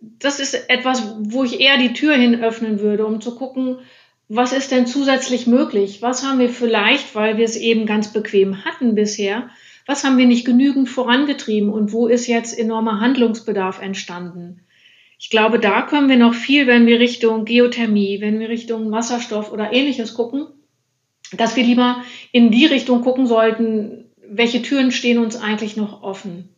Das 0.00 0.40
ist 0.40 0.68
etwas, 0.68 1.14
wo 1.18 1.44
ich 1.44 1.60
eher 1.60 1.78
die 1.78 1.94
Tür 1.94 2.14
hin 2.14 2.42
öffnen 2.42 2.80
würde, 2.80 3.06
um 3.06 3.20
zu 3.20 3.36
gucken, 3.36 3.78
was 4.28 4.52
ist 4.52 4.70
denn 4.70 4.86
zusätzlich 4.86 5.46
möglich? 5.46 6.02
Was 6.02 6.24
haben 6.24 6.38
wir 6.38 6.48
vielleicht, 6.48 7.14
weil 7.14 7.36
wir 7.36 7.44
es 7.44 7.56
eben 7.56 7.86
ganz 7.86 8.12
bequem 8.12 8.64
hatten 8.64 8.94
bisher, 8.94 9.50
was 9.86 10.02
haben 10.02 10.16
wir 10.16 10.26
nicht 10.26 10.46
genügend 10.46 10.88
vorangetrieben 10.88 11.68
und 11.68 11.92
wo 11.92 12.06
ist 12.06 12.26
jetzt 12.26 12.58
enormer 12.58 13.00
Handlungsbedarf 13.00 13.82
entstanden? 13.82 14.60
Ich 15.18 15.30
glaube, 15.30 15.58
da 15.58 15.82
können 15.82 16.08
wir 16.08 16.16
noch 16.16 16.34
viel, 16.34 16.66
wenn 16.66 16.86
wir 16.86 16.98
Richtung 17.00 17.44
Geothermie, 17.44 18.20
wenn 18.20 18.40
wir 18.40 18.48
Richtung 18.48 18.90
Wasserstoff 18.90 19.52
oder 19.52 19.72
ähnliches 19.72 20.14
gucken, 20.14 20.46
dass 21.32 21.56
wir 21.56 21.64
lieber 21.64 22.02
in 22.32 22.50
die 22.50 22.66
Richtung 22.66 23.02
gucken 23.02 23.26
sollten, 23.26 24.04
welche 24.26 24.62
Türen 24.62 24.90
stehen 24.90 25.18
uns 25.18 25.36
eigentlich 25.36 25.76
noch 25.76 26.02
offen. 26.02 26.48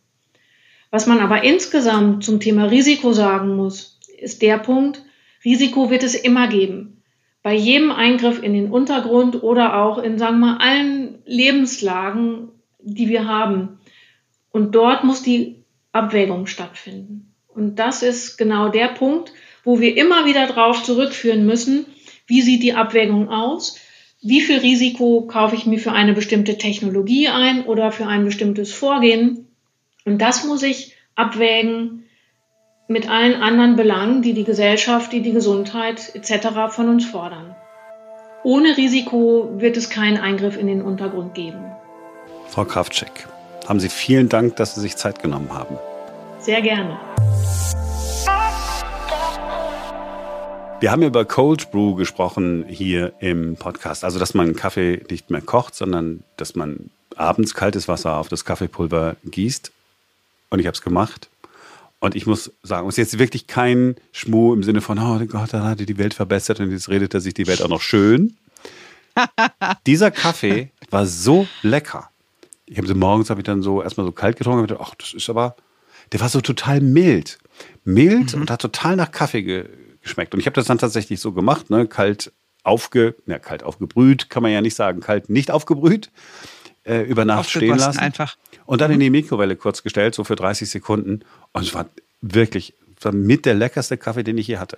Was 0.91 1.07
man 1.07 1.19
aber 1.19 1.43
insgesamt 1.43 2.23
zum 2.23 2.39
Thema 2.39 2.65
Risiko 2.65 3.13
sagen 3.13 3.55
muss, 3.55 3.99
ist 4.17 4.41
der 4.41 4.57
Punkt, 4.57 5.03
Risiko 5.43 5.89
wird 5.89 6.03
es 6.03 6.15
immer 6.15 6.47
geben. 6.47 7.03
Bei 7.43 7.53
jedem 7.53 7.91
Eingriff 7.91 8.41
in 8.41 8.53
den 8.53 8.71
Untergrund 8.71 9.43
oder 9.43 9.77
auch 9.77 9.97
in, 9.97 10.17
sagen 10.17 10.39
wir 10.39 10.47
mal, 10.47 10.57
allen 10.57 11.19
Lebenslagen, 11.25 12.49
die 12.79 13.09
wir 13.09 13.27
haben. 13.27 13.79
Und 14.51 14.75
dort 14.75 15.03
muss 15.03 15.23
die 15.23 15.63
Abwägung 15.91 16.47
stattfinden. 16.47 17.33
Und 17.47 17.75
das 17.77 18.03
ist 18.03 18.37
genau 18.37 18.69
der 18.69 18.89
Punkt, 18.89 19.31
wo 19.63 19.79
wir 19.79 19.97
immer 19.97 20.25
wieder 20.25 20.47
darauf 20.47 20.83
zurückführen 20.83 21.45
müssen, 21.45 21.85
wie 22.25 22.41
sieht 22.41 22.63
die 22.63 22.73
Abwägung 22.73 23.29
aus? 23.29 23.79
Wie 24.27 24.41
viel 24.41 24.59
Risiko 24.59 25.21
kaufe 25.21 25.55
ich 25.55 25.65
mir 25.65 25.79
für 25.79 25.93
eine 25.93 26.13
bestimmte 26.13 26.57
Technologie 26.57 27.29
ein 27.29 27.63
oder 27.63 27.93
für 27.93 28.07
ein 28.07 28.25
bestimmtes 28.25 28.73
Vorgehen. 28.73 29.47
Und 30.05 30.21
das 30.21 30.43
muss 30.43 30.63
ich 30.63 30.95
abwägen 31.15 32.03
mit 32.89 33.09
allen 33.09 33.41
anderen 33.41 33.77
Belangen, 33.77 34.21
die 34.21 34.33
die 34.33 34.43
Gesellschaft, 34.43 35.13
die 35.13 35.21
die 35.21 35.31
Gesundheit 35.31 36.13
etc. 36.13 36.69
von 36.69 36.89
uns 36.89 37.05
fordern. 37.05 37.55
Ohne 38.43 38.75
Risiko 38.75 39.49
wird 39.57 39.77
es 39.77 39.89
keinen 39.89 40.17
Eingriff 40.17 40.57
in 40.57 40.67
den 40.67 40.81
Untergrund 40.81 41.33
geben. 41.33 41.63
Frau 42.49 42.65
Kraftschek, 42.65 43.27
haben 43.65 43.79
Sie 43.79 43.89
vielen 43.89 44.27
Dank, 44.27 44.57
dass 44.57 44.75
Sie 44.75 44.81
sich 44.81 44.97
Zeit 44.97 45.21
genommen 45.21 45.53
haben. 45.53 45.77
Sehr 46.39 46.61
gerne. 46.61 46.97
Wir 50.79 50.91
haben 50.91 51.01
über 51.01 51.25
Cold 51.25 51.71
Brew 51.71 51.95
gesprochen 51.95 52.63
hier 52.67 53.13
im 53.19 53.55
Podcast. 53.55 54.03
Also, 54.03 54.19
dass 54.19 54.35
man 54.35 54.55
Kaffee 54.55 55.03
nicht 55.09 55.31
mehr 55.31 55.41
kocht, 55.41 55.73
sondern 55.73 56.23
dass 56.37 56.55
man 56.55 56.91
abends 57.15 57.55
kaltes 57.55 57.87
Wasser 57.87 58.15
auf 58.17 58.27
das 58.27 58.45
Kaffeepulver 58.45 59.15
gießt. 59.25 59.71
Und 60.51 60.59
ich 60.59 60.67
habe 60.67 60.75
es 60.75 60.83
gemacht. 60.83 61.29
Und 61.99 62.15
ich 62.15 62.27
muss 62.27 62.51
sagen, 62.61 62.87
es 62.87 62.93
ist 62.93 62.97
jetzt 62.97 63.19
wirklich 63.19 63.47
kein 63.47 63.95
Schmuh 64.11 64.53
im 64.53 64.61
Sinne 64.61 64.81
von, 64.81 64.99
oh 64.99 65.17
Gott, 65.25 65.51
dann 65.51 65.63
hat 65.63 65.79
er 65.79 65.87
die 65.87 65.97
Welt 65.97 66.13
verbessert 66.13 66.59
und 66.59 66.69
jetzt 66.69 66.89
redet 66.89 67.11
er 67.15 67.21
sich 67.21 67.33
die 67.33 67.47
Welt 67.47 67.63
auch 67.63 67.69
noch 67.69 67.81
schön. 67.81 68.37
Dieser 69.87 70.11
Kaffee 70.11 70.69
war 70.91 71.07
so 71.07 71.47
lecker. 71.63 72.11
Ich 72.67 72.77
habe 72.77 72.87
sie 72.87 72.93
morgens 72.93 73.31
habe 73.31 73.39
ich 73.39 73.45
dann 73.45 73.63
so 73.63 73.81
erstmal 73.81 74.05
so 74.05 74.11
kalt 74.11 74.37
getrunken 74.37 74.59
und 74.59 74.67
gedacht, 74.67 74.87
ach, 74.87 74.95
das 74.95 75.15
ist 75.15 75.27
aber, 75.27 75.55
der 76.11 76.19
war 76.19 76.29
so 76.29 76.39
total 76.39 76.81
mild. 76.81 77.39
Mild 77.83 78.35
mhm. 78.35 78.41
und 78.41 78.51
hat 78.51 78.61
total 78.61 78.95
nach 78.95 79.11
Kaffee 79.11 79.41
ge 79.41 79.65
geschmeckt. 80.07 80.33
Und 80.33 80.39
ich 80.39 80.45
habe 80.45 80.55
das 80.55 80.65
dann 80.65 80.77
tatsächlich 80.77 81.19
so 81.19 81.31
gemacht, 81.33 81.69
ne, 81.69 81.87
kalt 81.87 82.31
aufge, 82.63 83.15
ja, 83.25 83.39
kalt 83.39 83.63
aufgebrüht, 83.63 84.29
kann 84.29 84.43
man 84.43 84.51
ja 84.51 84.61
nicht 84.61 84.75
sagen, 84.75 84.99
kalt 84.99 85.29
nicht 85.29 85.51
aufgebrüht, 85.51 86.09
äh, 86.83 87.01
über 87.01 87.25
Nacht 87.25 87.49
stehen 87.49 87.77
lassen. 87.77 87.99
einfach. 87.99 88.35
Und 88.65 88.81
dann 88.81 88.91
in 88.91 88.99
die 88.99 89.09
Mikrowelle 89.09 89.55
kurz 89.55 89.83
gestellt, 89.83 90.15
so 90.15 90.23
für 90.23 90.35
30 90.35 90.69
Sekunden. 90.69 91.21
Und 91.53 91.63
es 91.63 91.73
war 91.73 91.85
wirklich, 92.21 92.73
war 93.01 93.11
mit 93.11 93.45
der 93.45 93.53
leckerste 93.53 93.97
Kaffee, 93.97 94.23
den 94.23 94.37
ich 94.37 94.47
je 94.47 94.57
hatte. 94.57 94.77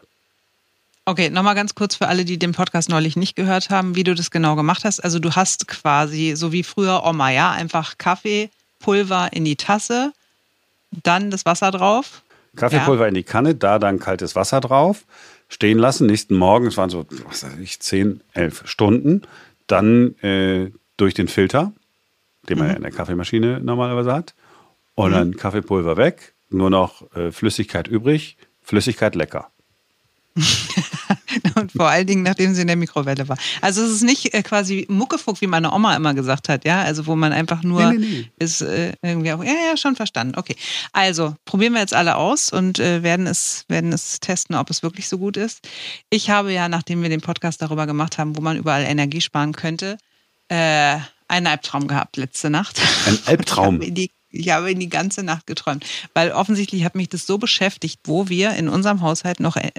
Okay, 1.06 1.32
nochmal 1.32 1.56
ganz 1.56 1.74
kurz 1.74 1.96
für 1.96 2.08
alle, 2.08 2.24
die 2.24 2.38
den 2.38 2.52
Podcast 2.52 2.90
neulich 2.90 3.16
nicht 3.16 3.36
gehört 3.36 3.72
haben, 3.72 3.96
wie 3.96 4.04
du 4.04 4.14
das 4.14 4.30
genau 4.30 4.56
gemacht 4.56 4.86
hast. 4.86 5.00
Also 5.00 5.18
du 5.18 5.32
hast 5.36 5.68
quasi, 5.68 6.34
so 6.36 6.52
wie 6.52 6.62
früher 6.62 7.04
Oma, 7.04 7.32
ja, 7.32 7.52
einfach 7.52 7.98
Kaffeepulver 7.98 9.30
in 9.34 9.44
die 9.44 9.56
Tasse, 9.56 10.14
dann 10.92 11.32
das 11.32 11.46
Wasser 11.46 11.72
drauf. 11.72 12.22
Kaffeepulver 12.60 13.04
ja. 13.04 13.10
in 13.10 13.16
die 13.16 13.24
Kanne, 13.24 13.56
da 13.56 13.80
dann 13.80 14.00
kaltes 14.00 14.36
Wasser 14.36 14.60
drauf, 14.60 15.06
stehen 15.48 15.78
lassen, 15.78 16.08
nächsten 16.08 16.36
Morgen, 16.36 16.68
es 16.68 16.78
waren 16.78 16.90
so, 16.90 17.06
was 17.28 17.44
weiß 17.44 17.58
ich, 17.60 17.80
10, 17.80 18.22
11 18.34 18.64
Stunden, 18.66 19.24
dann 19.68 20.16
äh, 20.22 20.72
durch 20.98 21.14
den 21.14 21.28
Filter, 21.28 21.72
den 22.48 22.58
man 22.58 22.68
mhm. 22.68 22.72
ja 22.72 22.78
in 22.78 22.84
der 22.84 22.92
Kaffeemaschine 22.92 23.60
normalerweise 23.60 24.14
hat, 24.14 24.34
und 24.96 25.12
mhm. 25.12 25.16
dann 25.16 25.38
Kaffeepulver 25.38 25.98
weg, 25.98 26.34
nur 26.50 26.70
noch 26.70 27.16
äh, 27.16 27.32
Flüssigkeit 27.32 27.88
übrig, 27.88 28.38
Flüssigkeit 28.62 29.16
lecker. 29.16 29.50
und 31.60 31.72
vor 31.72 31.90
allen 31.90 32.08
Dingen, 32.08 32.24
nachdem 32.24 32.54
sie 32.54 32.62
in 32.62 32.68
der 32.68 32.76
Mikrowelle 32.76 33.28
war. 33.28 33.38
Also 33.62 33.84
es 33.84 33.92
ist 33.92 34.04
nicht 34.04 34.34
äh, 34.34 34.42
quasi 34.42 34.86
Muckefuck, 34.90 35.42
wie 35.42 35.48
meine 35.48 35.72
Oma 35.72 35.96
immer 35.96 36.14
gesagt 36.14 36.50
hat, 36.50 36.66
ja, 36.66 36.82
also 36.82 37.08
wo 37.08 37.16
man 37.16 37.32
einfach 37.32 37.64
nur 37.64 37.92
nee, 37.92 37.98
nee, 37.98 38.06
nee. 38.06 38.32
ist 38.40 38.62
äh, 38.62 38.94
irgendwie 39.02 39.32
auch, 39.34 39.44
ja, 39.44 39.54
ja, 39.70 39.78
schon 39.78 39.96
verstanden. 39.96 40.34
Okay, 40.38 40.56
also 40.94 41.36
probieren 41.46 41.74
wir 41.74 41.82
jetzt 41.82 41.94
alle 41.94 42.16
aus 42.16 42.52
und 42.52 42.80
äh, 42.80 43.04
werden 43.04 43.28
es 43.28 43.66
werden 43.68 43.94
es 43.94 44.20
testen, 44.20 44.56
ob 44.56 44.70
es 44.70 44.84
wirklich 44.84 45.08
so 45.08 45.18
gut 45.18 45.38
ist. 45.38 45.68
Ich 46.10 46.30
habe 46.30 46.52
ja, 46.52 46.70
nachdem 46.70 47.02
wir 47.02 47.10
den 47.10 47.22
Podcast 47.22 47.62
darüber 47.62 47.86
gemacht 47.86 48.18
haben, 48.18 48.36
wo 48.36 48.42
man 48.42 48.58
überall 48.58 48.84
Energie 48.84 49.22
sparen 49.22 49.54
könnte, 49.54 49.98
äh, 50.50 50.98
einen 51.28 51.48
Albtraum 51.48 51.88
gehabt 51.88 52.18
letzte 52.18 52.50
Nacht. 52.50 52.82
Ein 53.06 53.20
Albtraum. 53.26 53.82
Ich 54.32 54.50
habe 54.50 54.72
ihn 54.72 54.80
die 54.80 54.90
ganze 54.90 55.24
Nacht 55.24 55.48
geträumt, 55.48 55.86
weil 56.14 56.32
offensichtlich 56.32 56.84
hat 56.84 56.96
mich 56.96 57.10
das 57.10 57.26
so 57.26 57.38
beschäftigt, 57.38 58.02
wo 58.04 58.30
wir 58.30 58.52
in 58.52 58.70
unserem 58.70 59.02
Haushalt 59.02 59.40
noch 59.40 59.56
äh, 59.56 59.72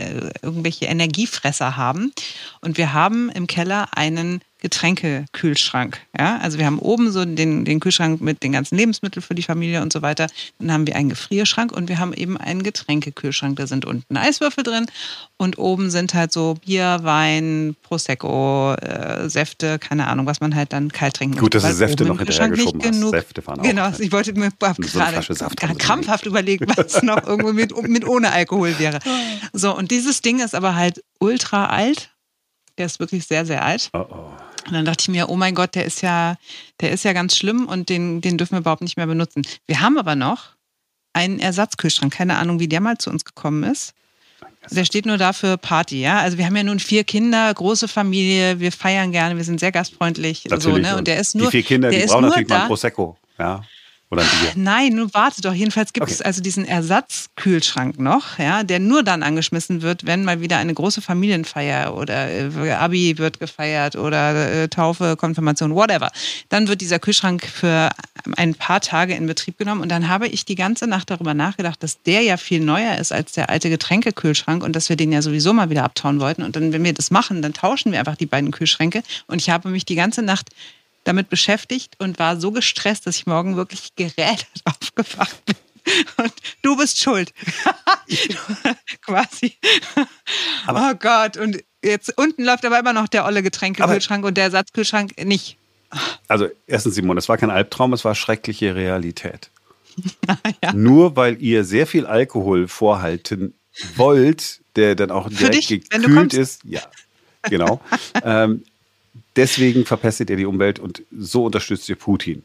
irgendwelche 0.42 0.86
Energiefresser 0.86 1.76
haben. 1.76 2.12
Und 2.60 2.76
wir 2.76 2.92
haben 2.92 3.30
im 3.30 3.46
Keller 3.46 3.88
einen 3.96 4.40
Getränkekühlschrank. 4.60 6.00
Ja? 6.18 6.38
Also 6.38 6.58
wir 6.58 6.66
haben 6.66 6.78
oben 6.78 7.10
so 7.10 7.24
den, 7.24 7.64
den 7.64 7.80
Kühlschrank 7.80 8.20
mit 8.20 8.42
den 8.42 8.52
ganzen 8.52 8.76
Lebensmitteln 8.76 9.22
für 9.22 9.34
die 9.34 9.42
Familie 9.42 9.82
und 9.82 9.92
so 9.92 10.02
weiter. 10.02 10.26
Dann 10.58 10.72
haben 10.72 10.86
wir 10.86 10.96
einen 10.96 11.08
Gefrierschrank 11.08 11.72
und 11.72 11.88
wir 11.88 11.98
haben 11.98 12.12
eben 12.12 12.36
einen 12.36 12.62
Getränkekühlschrank. 12.62 13.56
Da 13.56 13.66
sind 13.66 13.84
unten 13.84 14.16
Eiswürfel 14.16 14.64
drin 14.64 14.86
und 15.36 15.58
oben 15.58 15.90
sind 15.90 16.14
halt 16.14 16.32
so 16.32 16.54
Bier, 16.64 17.00
Wein, 17.02 17.76
Prosecco, 17.82 18.74
äh, 18.74 19.28
Säfte, 19.28 19.78
keine 19.78 20.06
Ahnung, 20.06 20.26
was 20.26 20.40
man 20.40 20.54
halt 20.54 20.72
dann 20.72 20.92
kalt 20.92 21.14
trinken 21.14 21.38
Gut, 21.38 21.54
dass 21.54 21.62
du 21.62 21.72
Säfte 21.72 22.04
noch 22.04 22.18
hinterhergeschoben 22.18 22.82
hast. 22.82 22.92
Genug, 22.92 23.10
Säfte 23.10 23.42
fahren 23.42 23.60
auch. 23.60 23.64
Genau, 23.64 23.90
ich 23.98 24.12
wollte 24.12 24.32
mir 24.34 24.50
gerade 24.58 25.22
so 25.22 25.46
krampfhaft 25.78 26.26
überlegen, 26.26 26.66
was 26.76 27.02
noch 27.02 27.26
irgendwo 27.26 27.52
mit, 27.52 27.76
mit 27.88 28.06
ohne 28.06 28.32
Alkohol 28.32 28.78
wäre. 28.78 28.98
So, 29.52 29.76
und 29.76 29.90
dieses 29.90 30.22
Ding 30.22 30.40
ist 30.40 30.54
aber 30.54 30.74
halt 30.76 31.02
ultra 31.18 31.66
alt. 31.66 32.10
Der 32.78 32.86
ist 32.86 33.00
wirklich 33.00 33.26
sehr, 33.26 33.44
sehr 33.44 33.64
alt. 33.64 33.90
Oh, 33.92 34.06
oh. 34.08 34.32
Und 34.66 34.72
dann 34.72 34.84
dachte 34.84 35.02
ich 35.02 35.08
mir, 35.08 35.28
oh 35.28 35.36
mein 35.36 35.54
Gott, 35.54 35.74
der 35.74 35.84
ist 35.84 36.02
ja, 36.02 36.36
der 36.80 36.92
ist 36.92 37.04
ja 37.04 37.12
ganz 37.12 37.36
schlimm 37.36 37.66
und 37.66 37.88
den, 37.88 38.20
den 38.20 38.38
dürfen 38.38 38.52
wir 38.52 38.60
überhaupt 38.60 38.82
nicht 38.82 38.96
mehr 38.96 39.06
benutzen. 39.06 39.42
Wir 39.66 39.80
haben 39.80 39.98
aber 39.98 40.14
noch 40.14 40.50
einen 41.12 41.38
Ersatzkühlschrank. 41.38 42.12
Keine 42.12 42.36
Ahnung, 42.36 42.60
wie 42.60 42.68
der 42.68 42.80
mal 42.80 42.98
zu 42.98 43.10
uns 43.10 43.24
gekommen 43.24 43.64
ist. 43.64 43.94
Der 44.70 44.84
steht 44.84 45.06
nur 45.06 45.16
da 45.16 45.32
für 45.32 45.56
Party, 45.56 46.00
ja. 46.02 46.20
Also 46.20 46.36
wir 46.36 46.44
haben 46.44 46.54
ja 46.54 46.62
nun 46.62 46.80
vier 46.80 47.04
Kinder, 47.04 47.52
große 47.52 47.88
Familie, 47.88 48.60
wir 48.60 48.72
feiern 48.72 49.10
gerne, 49.10 49.36
wir 49.36 49.44
sind 49.44 49.58
sehr 49.58 49.72
gastfreundlich. 49.72 50.44
Natürlich. 50.44 50.86
So, 50.86 50.92
ne? 50.92 50.96
Und 50.98 51.08
der 51.08 51.18
ist 51.18 51.34
nur. 51.34 51.46
Die 51.46 51.50
vier 51.50 51.62
Kinder, 51.62 51.90
die 51.90 52.04
brauchen 52.04 52.26
natürlich 52.26 52.48
da. 52.48 52.54
mal 52.54 52.60
ein 52.62 52.68
Prosecco, 52.68 53.16
ja. 53.38 53.64
Oder 54.10 54.22
ein 54.22 54.28
Bier? 54.28 54.52
Nein, 54.56 54.94
nun 54.94 55.08
warte 55.12 55.40
doch. 55.40 55.54
Jedenfalls 55.54 55.92
gibt 55.92 56.02
okay. 56.02 56.12
es 56.12 56.20
also 56.20 56.42
diesen 56.42 56.64
Ersatzkühlschrank 56.64 58.00
noch, 58.00 58.40
ja, 58.40 58.64
der 58.64 58.80
nur 58.80 59.04
dann 59.04 59.22
angeschmissen 59.22 59.82
wird, 59.82 60.04
wenn 60.04 60.24
mal 60.24 60.40
wieder 60.40 60.58
eine 60.58 60.74
große 60.74 61.00
Familienfeier 61.00 61.94
oder 61.94 62.28
äh, 62.28 62.72
Abi 62.72 63.18
wird 63.18 63.38
gefeiert 63.38 63.94
oder 63.94 64.64
äh, 64.64 64.68
Taufe, 64.68 65.16
Konfirmation, 65.16 65.76
whatever. 65.76 66.10
Dann 66.48 66.66
wird 66.66 66.80
dieser 66.80 66.98
Kühlschrank 66.98 67.46
für 67.46 67.90
ein 68.36 68.56
paar 68.56 68.80
Tage 68.80 69.14
in 69.14 69.26
Betrieb 69.26 69.58
genommen 69.58 69.80
und 69.80 69.90
dann 69.90 70.08
habe 70.08 70.26
ich 70.26 70.44
die 70.44 70.56
ganze 70.56 70.88
Nacht 70.88 71.10
darüber 71.10 71.32
nachgedacht, 71.32 71.80
dass 71.80 72.02
der 72.02 72.22
ja 72.22 72.36
viel 72.36 72.60
neuer 72.60 72.98
ist 72.98 73.12
als 73.12 73.32
der 73.32 73.48
alte 73.48 73.70
Getränkekühlschrank 73.70 74.64
und 74.64 74.74
dass 74.74 74.88
wir 74.88 74.96
den 74.96 75.12
ja 75.12 75.22
sowieso 75.22 75.52
mal 75.52 75.70
wieder 75.70 75.84
abtauen 75.84 76.18
wollten. 76.18 76.42
Und 76.42 76.56
dann, 76.56 76.72
wenn 76.72 76.82
wir 76.82 76.92
das 76.92 77.12
machen, 77.12 77.42
dann 77.42 77.52
tauschen 77.52 77.92
wir 77.92 78.00
einfach 78.00 78.16
die 78.16 78.26
beiden 78.26 78.50
Kühlschränke. 78.50 79.04
Und 79.28 79.40
ich 79.40 79.50
habe 79.50 79.68
mich 79.68 79.84
die 79.84 79.94
ganze 79.94 80.22
Nacht 80.22 80.50
damit 81.04 81.28
beschäftigt 81.28 81.96
und 81.98 82.18
war 82.18 82.38
so 82.38 82.52
gestresst, 82.52 83.06
dass 83.06 83.16
ich 83.16 83.26
morgen 83.26 83.56
wirklich 83.56 83.94
gerädert 83.96 84.46
aufgewacht 84.64 85.44
bin. 85.44 85.56
Und 86.18 86.32
du 86.62 86.76
bist 86.76 86.98
schuld. 86.98 87.32
Quasi. 89.02 89.56
Aber 90.66 90.90
oh 90.92 90.96
Gott. 90.98 91.36
Und 91.36 91.62
jetzt 91.82 92.16
unten 92.16 92.44
läuft 92.44 92.64
aber 92.64 92.78
immer 92.78 92.92
noch 92.92 93.08
der 93.08 93.24
olle 93.24 93.42
Getränkekühlschrank 93.42 94.24
und 94.24 94.36
der 94.36 94.44
Ersatzkühlschrank 94.44 95.24
nicht. 95.24 95.56
Also, 96.28 96.48
erstens, 96.66 96.94
Simon, 96.94 97.18
es 97.18 97.28
war 97.28 97.36
kein 97.36 97.50
Albtraum, 97.50 97.92
es 97.92 98.04
war 98.04 98.14
schreckliche 98.14 98.74
Realität. 98.76 99.50
ja. 100.62 100.72
Nur 100.72 101.16
weil 101.16 101.42
ihr 101.42 101.64
sehr 101.64 101.86
viel 101.86 102.06
Alkohol 102.06 102.68
vorhalten 102.68 103.54
wollt, 103.96 104.60
der 104.76 104.94
dann 104.94 105.10
auch 105.10 105.28
direkt 105.28 105.54
dich, 105.54 105.68
gekühlt 105.68 106.34
ist. 106.34 106.62
Ja, 106.64 106.82
genau. 107.42 107.80
ähm, 108.22 108.64
deswegen 109.36 109.84
verpestet 109.84 110.30
ihr 110.30 110.36
die 110.36 110.46
Umwelt 110.46 110.78
und 110.78 111.02
so 111.16 111.44
unterstützt 111.46 111.88
ihr 111.88 111.96
Putin. 111.96 112.42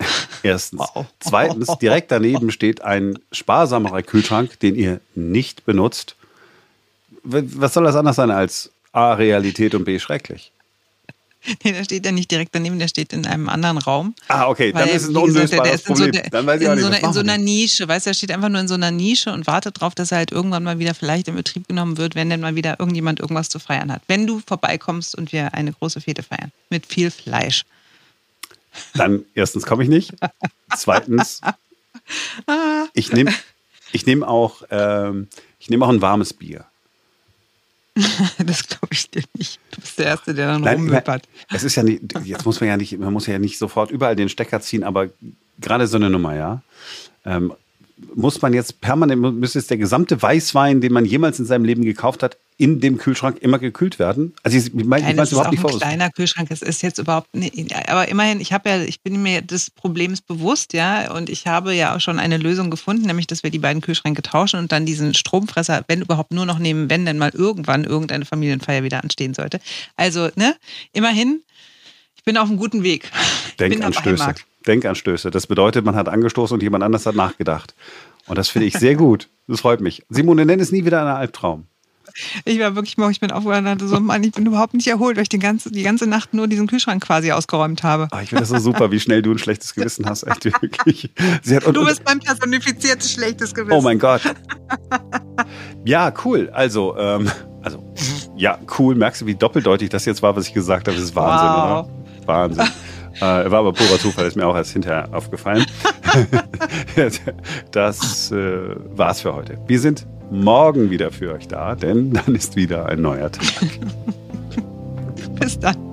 Erstens. 0.42 0.80
Wow. 0.80 1.06
Zweitens, 1.20 1.78
direkt 1.80 2.10
daneben 2.10 2.50
steht 2.50 2.82
ein 2.82 3.18
sparsamerer 3.30 4.02
Kühlschrank, 4.02 4.58
den 4.60 4.74
ihr 4.74 5.00
nicht 5.14 5.64
benutzt. 5.64 6.16
Was 7.22 7.74
soll 7.74 7.84
das 7.84 7.96
anders 7.96 8.16
sein 8.16 8.30
als 8.30 8.72
A, 8.92 9.14
Realität 9.14 9.74
und 9.74 9.84
B, 9.84 9.98
schrecklich? 9.98 10.52
Nee, 11.64 11.72
der 11.72 11.84
steht 11.84 12.06
ja 12.06 12.12
nicht 12.12 12.30
direkt 12.30 12.54
daneben, 12.54 12.78
der 12.78 12.88
steht 12.88 13.12
in 13.12 13.26
einem 13.26 13.48
anderen 13.48 13.78
Raum. 13.78 14.14
Ah, 14.28 14.48
okay, 14.48 14.72
dann 14.72 14.88
ist 14.88 15.02
es 15.02 15.08
ein 15.08 15.16
unlösbares 15.16 15.82
Problem. 15.82 16.06
So 16.06 16.12
der, 16.12 16.30
dann 16.30 16.46
weiß 16.46 16.60
ich 16.60 16.66
in, 16.68 16.74
nicht, 16.74 16.82
so 16.82 16.86
einer, 16.88 17.02
in 17.02 17.12
so 17.12 17.20
einer 17.20 17.38
Nische, 17.38 17.88
weißt 17.88 18.06
du, 18.06 18.10
er 18.10 18.14
steht 18.14 18.30
einfach 18.30 18.48
nur 18.48 18.60
in 18.60 18.68
so 18.68 18.74
einer 18.74 18.90
Nische 18.90 19.32
und 19.32 19.46
wartet 19.46 19.78
darauf, 19.80 19.94
dass 19.94 20.12
er 20.12 20.18
halt 20.18 20.30
irgendwann 20.30 20.62
mal 20.62 20.78
wieder 20.78 20.94
vielleicht 20.94 21.28
in 21.28 21.34
Betrieb 21.34 21.66
genommen 21.68 21.98
wird, 21.98 22.14
wenn 22.14 22.30
denn 22.30 22.40
mal 22.40 22.54
wieder 22.54 22.78
irgendjemand 22.78 23.20
irgendwas 23.20 23.48
zu 23.48 23.58
feiern 23.58 23.92
hat. 23.92 24.02
Wenn 24.06 24.26
du 24.26 24.40
vorbeikommst 24.46 25.16
und 25.16 25.32
wir 25.32 25.54
eine 25.54 25.72
große 25.72 26.00
Fete 26.00 26.22
feiern. 26.22 26.52
Mit 26.70 26.86
viel 26.86 27.10
Fleisch. 27.10 27.64
Dann 28.94 29.24
erstens 29.34 29.66
komme 29.66 29.82
ich 29.82 29.88
nicht. 29.88 30.12
Zweitens, 30.76 31.40
ich 32.94 33.12
nehme 33.12 33.32
ich 33.92 34.06
nehm 34.06 34.24
auch, 34.24 34.62
ähm, 34.70 35.28
nehm 35.68 35.82
auch 35.82 35.90
ein 35.90 36.02
warmes 36.02 36.32
Bier. 36.32 36.64
das 38.38 38.66
glaube 38.66 38.88
ich 38.90 39.10
dir 39.10 39.22
nicht. 39.36 39.60
Du 39.70 39.80
bist 39.80 39.98
der 39.98 40.06
Erste, 40.06 40.34
der 40.34 40.46
dann 40.46 40.66
rumwippert. 40.66 41.28
Es 41.50 41.62
ist 41.62 41.76
ja 41.76 41.82
nicht, 41.82 42.02
jetzt 42.24 42.46
muss 42.46 42.60
man 42.60 42.68
ja 42.68 42.76
nicht, 42.76 42.98
man 42.98 43.12
muss 43.12 43.26
ja 43.26 43.38
nicht 43.38 43.58
sofort 43.58 43.90
überall 43.90 44.16
den 44.16 44.28
Stecker 44.28 44.60
ziehen, 44.60 44.82
aber 44.82 45.10
gerade 45.60 45.86
so 45.86 45.96
eine 45.96 46.08
Nummer, 46.08 46.34
ja. 46.34 46.62
Ähm, 47.24 47.52
muss 48.14 48.42
man 48.42 48.54
jetzt 48.54 48.80
permanent, 48.80 49.20
müsste 49.38 49.58
jetzt 49.58 49.70
der 49.70 49.78
gesamte 49.78 50.20
Weißwein, 50.20 50.80
den 50.80 50.92
man 50.92 51.04
jemals 51.04 51.38
in 51.38 51.44
seinem 51.44 51.64
Leben 51.64 51.84
gekauft 51.84 52.22
hat, 52.22 52.36
in 52.58 52.80
dem 52.80 52.98
Kühlschrank 52.98 53.38
immer 53.40 53.58
gekühlt 53.58 53.98
werden? 53.98 54.34
Also 54.42 54.56
ich, 54.56 54.66
ich 54.66 54.84
meine 54.84 55.20
es 55.20 55.32
überhaupt 55.32 55.50
nicht 55.50 55.60
vor. 55.60 55.72
Ein 55.72 55.78
kleiner 55.78 56.10
Kühlschrank, 56.10 56.48
es 56.50 56.62
ist 56.62 56.82
jetzt 56.82 56.98
überhaupt 56.98 57.34
nicht, 57.34 57.74
aber 57.88 58.08
immerhin, 58.08 58.40
ich 58.40 58.52
habe 58.52 58.68
ja, 58.68 58.82
ich 58.82 59.02
bin 59.02 59.22
mir 59.22 59.42
des 59.42 59.70
Problems 59.70 60.20
bewusst, 60.20 60.72
ja, 60.72 61.12
und 61.12 61.28
ich 61.28 61.46
habe 61.46 61.74
ja 61.74 61.96
auch 61.96 62.00
schon 62.00 62.18
eine 62.18 62.36
Lösung 62.36 62.70
gefunden, 62.70 63.06
nämlich, 63.06 63.26
dass 63.26 63.42
wir 63.42 63.50
die 63.50 63.58
beiden 63.58 63.82
Kühlschränke 63.82 64.22
tauschen 64.22 64.60
und 64.60 64.70
dann 64.70 64.86
diesen 64.86 65.14
Stromfresser, 65.14 65.84
wenn 65.88 66.02
überhaupt 66.02 66.32
nur 66.32 66.46
noch 66.46 66.58
nehmen, 66.58 66.88
wenn 66.90 67.04
denn 67.04 67.18
mal 67.18 67.30
irgendwann 67.30 67.84
irgendeine 67.84 68.24
Familienfeier 68.24 68.84
wieder 68.84 69.02
anstehen 69.02 69.34
sollte. 69.34 69.60
Also, 69.96 70.28
ne, 70.36 70.54
immerhin, 70.92 71.42
ich 72.14 72.22
bin 72.22 72.36
auf 72.36 72.48
einem 72.48 72.58
guten 72.58 72.82
Weg. 72.84 73.10
Denkanstöße. 73.58 74.34
Denkanstöße. 74.66 75.30
Das 75.30 75.46
bedeutet, 75.46 75.84
man 75.84 75.94
hat 75.94 76.08
angestoßen 76.08 76.54
und 76.54 76.62
jemand 76.62 76.84
anders 76.84 77.06
hat 77.06 77.14
nachgedacht. 77.14 77.74
Und 78.26 78.38
das 78.38 78.48
finde 78.48 78.68
ich 78.68 78.74
sehr 78.74 78.94
gut. 78.94 79.28
Das 79.48 79.60
freut 79.60 79.80
mich. 79.80 80.04
Simone, 80.08 80.46
nenn 80.46 80.60
es 80.60 80.72
nie 80.72 80.84
wieder 80.84 81.00
einen 81.00 81.10
Albtraum. 81.10 81.66
ich 82.44 82.58
war 82.60 82.74
wirklich 82.74 82.96
ich 82.98 83.20
bin 83.20 83.30
aufgewacht 83.30 83.58
und 83.58 83.64
dachte 83.64 83.88
so, 83.88 83.98
Mann, 84.00 84.22
ich 84.22 84.32
bin 84.32 84.46
überhaupt 84.46 84.74
nicht 84.74 84.86
erholt, 84.86 85.16
weil 85.16 85.24
ich 85.24 85.28
die 85.28 85.38
ganze, 85.38 85.70
die 85.70 85.82
ganze 85.82 86.06
Nacht 86.06 86.34
nur 86.34 86.46
diesen 86.46 86.66
Kühlschrank 86.66 87.02
quasi 87.02 87.32
ausgeräumt 87.32 87.82
habe. 87.82 88.08
Oh, 88.12 88.18
ich 88.22 88.28
finde 88.28 88.42
das 88.42 88.50
so 88.50 88.58
super, 88.58 88.90
wie 88.92 89.00
schnell 89.00 89.22
du 89.22 89.32
ein 89.32 89.38
schlechtes 89.38 89.74
Gewissen 89.74 90.06
hast, 90.06 90.22
echt 90.24 90.44
wirklich. 90.44 91.10
Hat, 91.18 91.64
und, 91.64 91.74
du 91.74 91.84
bist 91.84 92.02
mein 92.04 92.20
personifiziertes 92.20 93.12
schlechtes 93.12 93.54
Gewissen. 93.54 93.72
Oh 93.72 93.80
mein 93.80 93.98
Gott. 93.98 94.22
Ja, 95.84 96.12
cool. 96.24 96.48
Also, 96.52 96.96
ähm, 96.96 97.30
also, 97.62 97.92
ja, 98.36 98.58
cool. 98.78 98.94
Merkst 98.94 99.22
du, 99.22 99.26
wie 99.26 99.34
doppeldeutig 99.34 99.88
das 99.90 100.04
jetzt 100.04 100.22
war, 100.22 100.36
was 100.36 100.46
ich 100.46 100.54
gesagt 100.54 100.86
habe? 100.86 100.96
Das 100.96 101.04
ist 101.04 101.16
Wahnsinn, 101.16 101.48
wow. 101.48 101.86
oder? 101.86 102.26
Wahnsinn. 102.26 102.64
Äh, 103.16 103.20
war 103.20 103.60
aber 103.60 103.72
purer 103.72 103.98
Zufall, 103.98 104.26
ist 104.26 104.36
mir 104.36 104.46
auch 104.46 104.56
erst 104.56 104.72
hinterher 104.72 105.08
aufgefallen. 105.12 105.66
das 107.70 108.30
äh, 108.32 108.76
war's 108.96 109.20
für 109.20 109.34
heute. 109.34 109.58
Wir 109.66 109.80
sind 109.80 110.06
morgen 110.30 110.90
wieder 110.90 111.10
für 111.10 111.34
euch 111.34 111.48
da, 111.48 111.74
denn 111.74 112.12
dann 112.12 112.34
ist 112.34 112.56
wieder 112.56 112.86
ein 112.86 113.02
neuer 113.02 113.30
Tag. 113.30 113.46
Bis 115.40 115.58
dann. 115.58 115.91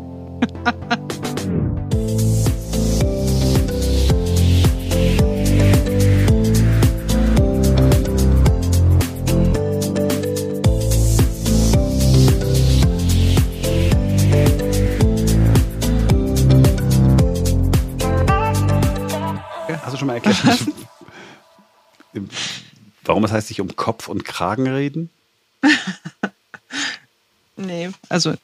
Warum 23.10 23.24
es 23.24 23.32
heißt, 23.32 23.48
sich 23.48 23.60
um 23.60 23.76
Kopf 23.76 24.08
und 24.08 24.24
Kragen 24.24 24.67
reden? 24.67 25.10
nee, 27.58 27.89
also 28.08 28.36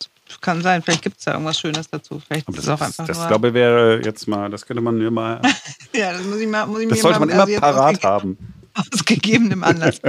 kann 0.46 0.62
sein, 0.62 0.84
vielleicht 0.84 1.02
gibt 1.02 1.18
es 1.18 1.26
da 1.26 1.32
irgendwas 1.32 1.60
Schönes 1.60 1.90
dazu. 1.90 2.22
Vielleicht 2.26 2.48
das, 2.48 2.58
ist 2.58 2.70
auch 2.70 2.82
einfach 2.82 3.08
das, 3.08 3.18
das 3.18 3.28
glaube 3.28 3.48
ich 3.48 3.54
wäre 3.56 4.02
jetzt 4.04 4.28
mal, 4.28 4.50
das 4.52 4.66
könnte 4.66 4.82
man 4.82 4.98
mir 4.98 5.10
mal. 5.10 5.42
ja, 5.94 6.14
das 6.14 6.24
muss 6.24 6.38
ich 6.38 6.48
mal, 6.48 6.68
muss 6.68 6.82
ich 6.82 6.90
das 6.90 6.98
mir 6.98 7.02
sollte 7.02 7.20
man 7.20 7.30
immer 7.30 7.48
parat 7.60 8.04
haben. 8.04 8.38
Aus 8.76 9.06
gegebenem 9.06 9.64
Anlass. 9.64 10.00